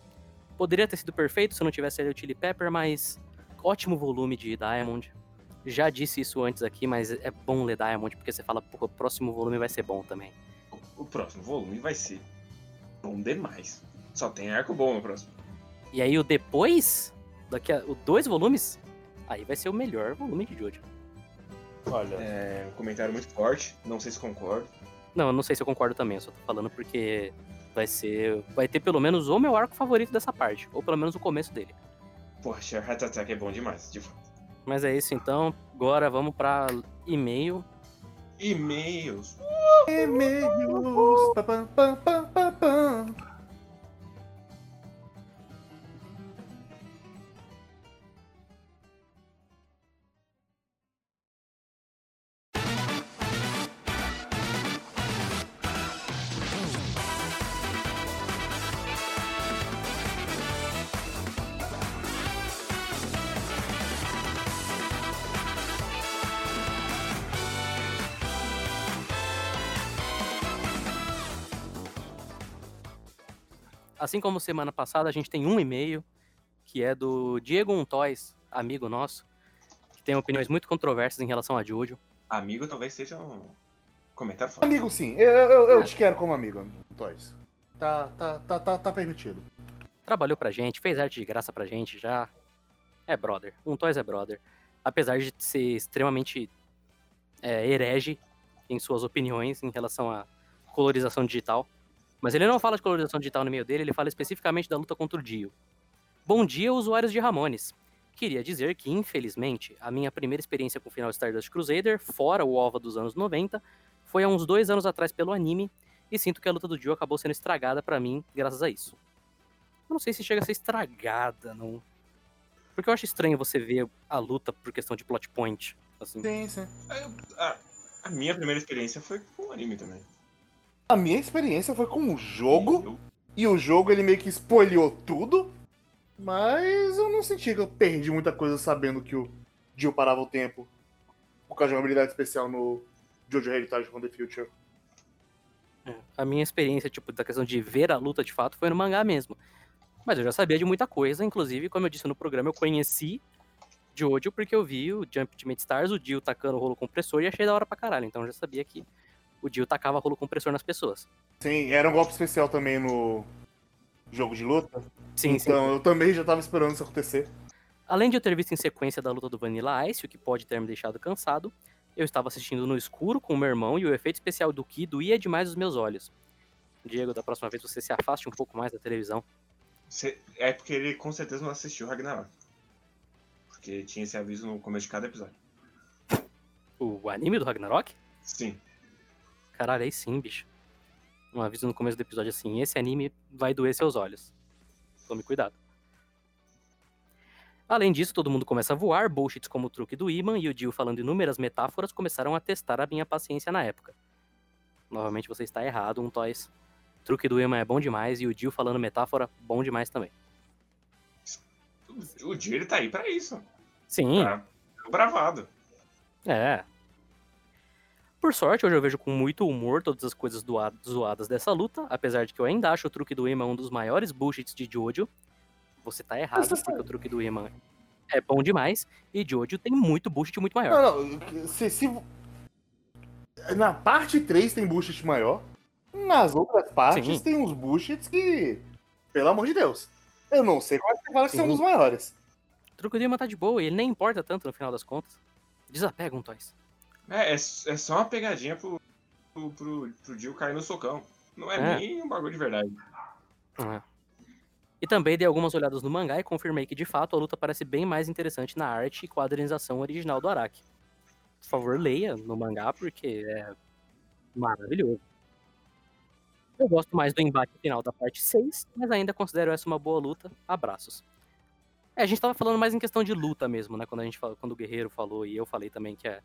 [0.58, 3.20] Poderia ter sido perfeito se não tivesse ali o Chili Pepper, mas
[3.62, 5.12] ótimo volume de Diamond.
[5.64, 8.88] Já disse isso antes aqui, mas é bom ler Diamond porque você fala, pô, o
[8.88, 10.32] próximo volume vai ser bom também.
[10.96, 12.20] O próximo volume vai ser
[13.02, 13.82] bom demais.
[14.12, 15.32] Só tem arco bom no próximo.
[15.92, 17.14] E aí o depois,
[17.50, 18.78] daqui a o dois volumes,
[19.28, 20.80] aí vai ser o melhor volume de Jojo.
[21.86, 24.66] Olha, É um comentário muito forte, não sei se concordo.
[25.14, 27.32] Não, eu não sei se eu concordo também, eu só tô falando porque
[27.74, 28.42] vai ser.
[28.54, 30.68] Vai ter pelo menos o meu arco favorito dessa parte.
[30.72, 31.74] Ou pelo menos o começo dele.
[32.42, 34.16] Poxa, Heart Attack é bom demais, de fato.
[34.64, 35.54] Mas é isso então.
[35.74, 36.66] Agora vamos pra
[37.06, 37.64] e-mail.
[38.38, 39.38] E-mails.
[39.88, 41.32] e-mails.
[41.34, 43.06] pá, pá, pá, pá, pá,
[74.12, 76.04] Assim como semana passada, a gente tem um e-mail
[76.66, 79.26] que é do Diego Untoys, amigo nosso,
[79.96, 81.98] que tem opiniões muito controversas em relação a Jojo.
[82.28, 83.40] Amigo talvez seja um
[84.14, 84.66] Comentário foda.
[84.66, 85.14] Amigo, sim.
[85.14, 87.34] Eu, eu, eu te quero como amigo, Toys.
[87.78, 89.42] Tá, tá, tá, tá, tá permitido.
[90.04, 92.28] Trabalhou pra gente, fez arte de graça pra gente já.
[93.06, 93.54] É brother.
[93.64, 94.38] Um Toys é brother.
[94.84, 96.50] Apesar de ser extremamente
[97.40, 98.18] é, herege
[98.68, 100.26] em suas opiniões em relação à
[100.74, 101.66] colorização digital.
[102.22, 104.94] Mas ele não fala de colorização digital no meio dele, ele fala especificamente da luta
[104.94, 105.52] contra o Dio.
[106.24, 107.74] Bom dia, usuários de Ramones.
[108.14, 112.54] Queria dizer que, infelizmente, a minha primeira experiência com o final Stardust Crusader, fora o
[112.54, 113.60] OVA dos anos 90,
[114.04, 115.68] foi há uns dois anos atrás pelo anime,
[116.12, 118.94] e sinto que a luta do Dio acabou sendo estragada pra mim graças a isso.
[119.90, 121.82] Eu não sei se chega a ser estragada, não.
[122.76, 125.76] Porque eu acho estranho você ver a luta por questão de plot point.
[125.98, 126.20] Assim.
[126.20, 126.68] Sim, sim.
[127.36, 127.56] A,
[128.04, 130.00] a minha primeira experiência foi com o anime também.
[130.88, 132.98] A minha experiência foi com o jogo,
[133.36, 135.50] e o jogo ele meio que spoileou tudo,
[136.18, 139.30] mas eu não senti que eu perdi muita coisa sabendo que o
[139.76, 140.68] Jill parava o tempo
[141.48, 142.82] por causa de uma habilidade especial no
[143.28, 144.48] Jojo Heritage from the Future.
[145.86, 148.76] É, A minha experiência, tipo, da questão de ver a luta de fato foi no
[148.76, 149.36] mangá mesmo.
[150.04, 153.20] Mas eu já sabia de muita coisa, inclusive, como eu disse no programa, eu conheci
[153.94, 157.46] Jojo porque eu vi o Jump Ultimate Stars, o Dio tacando rolo compressor e achei
[157.46, 158.06] da hora pra caralho.
[158.06, 158.84] Então eu já sabia que
[159.42, 161.06] o Dio tacava rolo compressor nas pessoas.
[161.40, 163.24] Sim, era um golpe especial também no
[164.10, 164.80] jogo de luta.
[165.16, 165.50] Sim, sim.
[165.50, 167.28] então eu também já tava esperando isso acontecer.
[167.86, 170.46] Além de eu ter visto em sequência da luta do Vanilla Ice, o que pode
[170.46, 171.52] ter me deixado cansado,
[171.96, 174.86] eu estava assistindo no escuro com o meu irmão e o efeito especial do Ki
[174.86, 176.10] doía demais os meus olhos.
[176.84, 179.22] Diego, da próxima vez você se afaste um pouco mais da televisão.
[180.38, 182.28] É porque ele com certeza não assistiu Ragnarok.
[183.48, 185.34] Porque tinha esse aviso no começo de cada episódio.
[186.78, 187.94] O anime do Ragnarok?
[188.22, 188.58] Sim.
[189.62, 190.44] Caralho, aí sim, bicho.
[191.32, 194.32] Um aviso no começo do episódio assim, esse anime vai doer seus olhos.
[195.06, 195.54] Tome cuidado.
[197.68, 200.52] Além disso, todo mundo começa a voar, bullshits como o truque do Iman e o
[200.52, 203.94] Dio falando inúmeras metáforas começaram a testar a minha paciência na época.
[204.90, 206.50] Novamente você está errado, um toys.
[207.04, 210.10] Truque do Iman é bom demais e o Dio falando metáfora, bom demais também.
[211.88, 213.40] O, o dia ele tá aí pra isso.
[213.86, 214.42] Sim, Tá
[214.90, 215.48] bravado.
[216.26, 216.64] É.
[218.22, 220.44] Por sorte, hoje eu vejo com muito humor todas as coisas
[220.86, 223.68] zoadas dessa luta, apesar de que eu ainda acho o truque do Eman um dos
[223.68, 225.08] maiores bullshits de Jojo.
[225.84, 227.50] Você tá errado, porque o truque do Eman
[228.12, 230.80] é bom demais, e Jojo tem muito bullshit muito maior.
[230.80, 231.48] Não, não.
[231.48, 232.00] Se, se...
[233.56, 235.42] Na parte 3 tem bullshit maior.
[235.92, 237.24] Nas outras partes Sim.
[237.24, 238.60] tem uns bullshits que.
[239.12, 239.88] Pelo amor de Deus.
[240.30, 242.14] Eu não sei qual é que fala que são os maiores.
[242.74, 244.84] O truque do Eman tá de boa, e ele nem importa tanto no final das
[244.84, 245.18] contas.
[245.68, 246.54] Desapega um Toys.
[247.08, 248.80] É, é, é só uma pegadinha pro,
[249.34, 251.02] pro, pro, pro Dio cair no socão.
[251.36, 251.78] Não é, É.
[251.78, 252.70] nem um bagulho de verdade.
[254.80, 257.64] E também dei algumas olhadas no mangá e confirmei que, de fato, a luta parece
[257.64, 260.60] bem mais interessante na arte e quadrinização original do Araki.
[261.40, 263.54] Por favor, leia no mangá, porque é
[264.34, 265.00] maravilhoso.
[266.58, 270.00] Eu gosto mais do embate final da parte 6, mas ainda considero essa uma boa
[270.00, 270.30] luta.
[270.46, 271.02] Abraços.
[271.94, 273.84] É, a gente tava falando mais em questão de luta mesmo, né?
[273.86, 276.20] Quando, a gente fala, quando o Guerreiro falou e eu falei também que é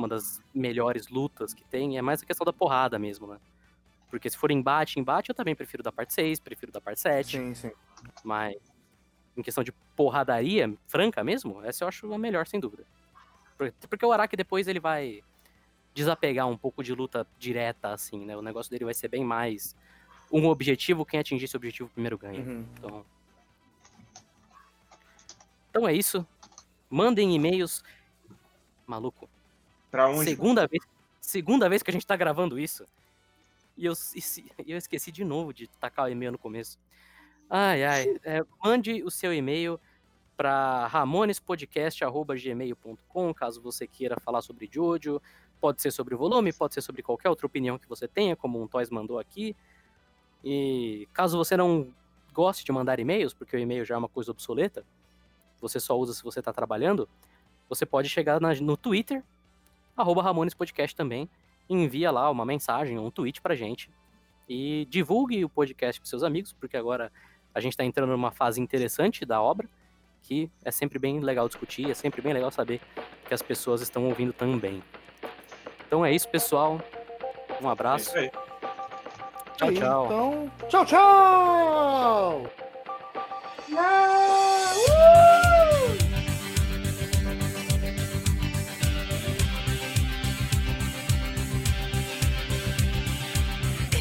[0.00, 3.38] uma das melhores lutas que tem, é mais a questão da porrada mesmo, né?
[4.08, 7.38] Porque se for embate, embate, eu também prefiro da parte 6, prefiro da parte 7.
[7.38, 7.70] Sim, sim.
[8.24, 8.56] Mas
[9.36, 12.84] em questão de porradaria franca mesmo, essa eu acho a melhor, sem dúvida.
[13.56, 15.22] Por- Porque o Araki depois ele vai
[15.94, 18.36] desapegar um pouco de luta direta, assim, né?
[18.36, 19.76] O negócio dele vai ser bem mais
[20.32, 22.40] um objetivo, quem atingir esse objetivo primeiro ganha.
[22.40, 22.66] Uhum.
[22.78, 23.06] Então...
[25.70, 26.26] então é isso.
[26.88, 27.84] Mandem e-mails.
[28.86, 29.28] Maluco,
[29.90, 30.24] Pra onde?
[30.24, 30.82] segunda vez,
[31.20, 32.86] segunda vez que a gente tá gravando isso.
[33.76, 33.92] E eu,
[34.64, 36.78] e eu esqueci de novo de tacar o e-mail no começo.
[37.48, 38.20] Ai, ai.
[38.24, 39.80] é, mande o seu e-mail
[40.36, 45.20] para ramonespodcast.gmail.com, caso você queira falar sobre Jojo.
[45.60, 48.62] Pode ser sobre o volume, pode ser sobre qualquer outra opinião que você tenha, como
[48.62, 49.54] um Toys mandou aqui.
[50.42, 51.92] E caso você não
[52.32, 54.84] goste de mandar e-mails, porque o e-mail já é uma coisa obsoleta,
[55.60, 57.06] você só usa se você está trabalhando,
[57.68, 59.22] você pode chegar na- no Twitter,
[60.00, 61.28] arroba Ramones Podcast também,
[61.68, 63.90] envia lá uma mensagem, um tweet pra gente.
[64.48, 67.12] E divulgue o podcast pros seus amigos, porque agora
[67.54, 69.68] a gente tá entrando numa fase interessante da obra,
[70.22, 72.80] que é sempre bem legal discutir, é sempre bem legal saber
[73.26, 74.82] que as pessoas estão ouvindo também.
[75.86, 76.80] Então é isso, pessoal.
[77.62, 78.16] Um É abraço.
[78.16, 78.30] aí.
[79.56, 80.04] Tchau, Aí, tchau.
[80.06, 82.42] Então, tchau, tchau!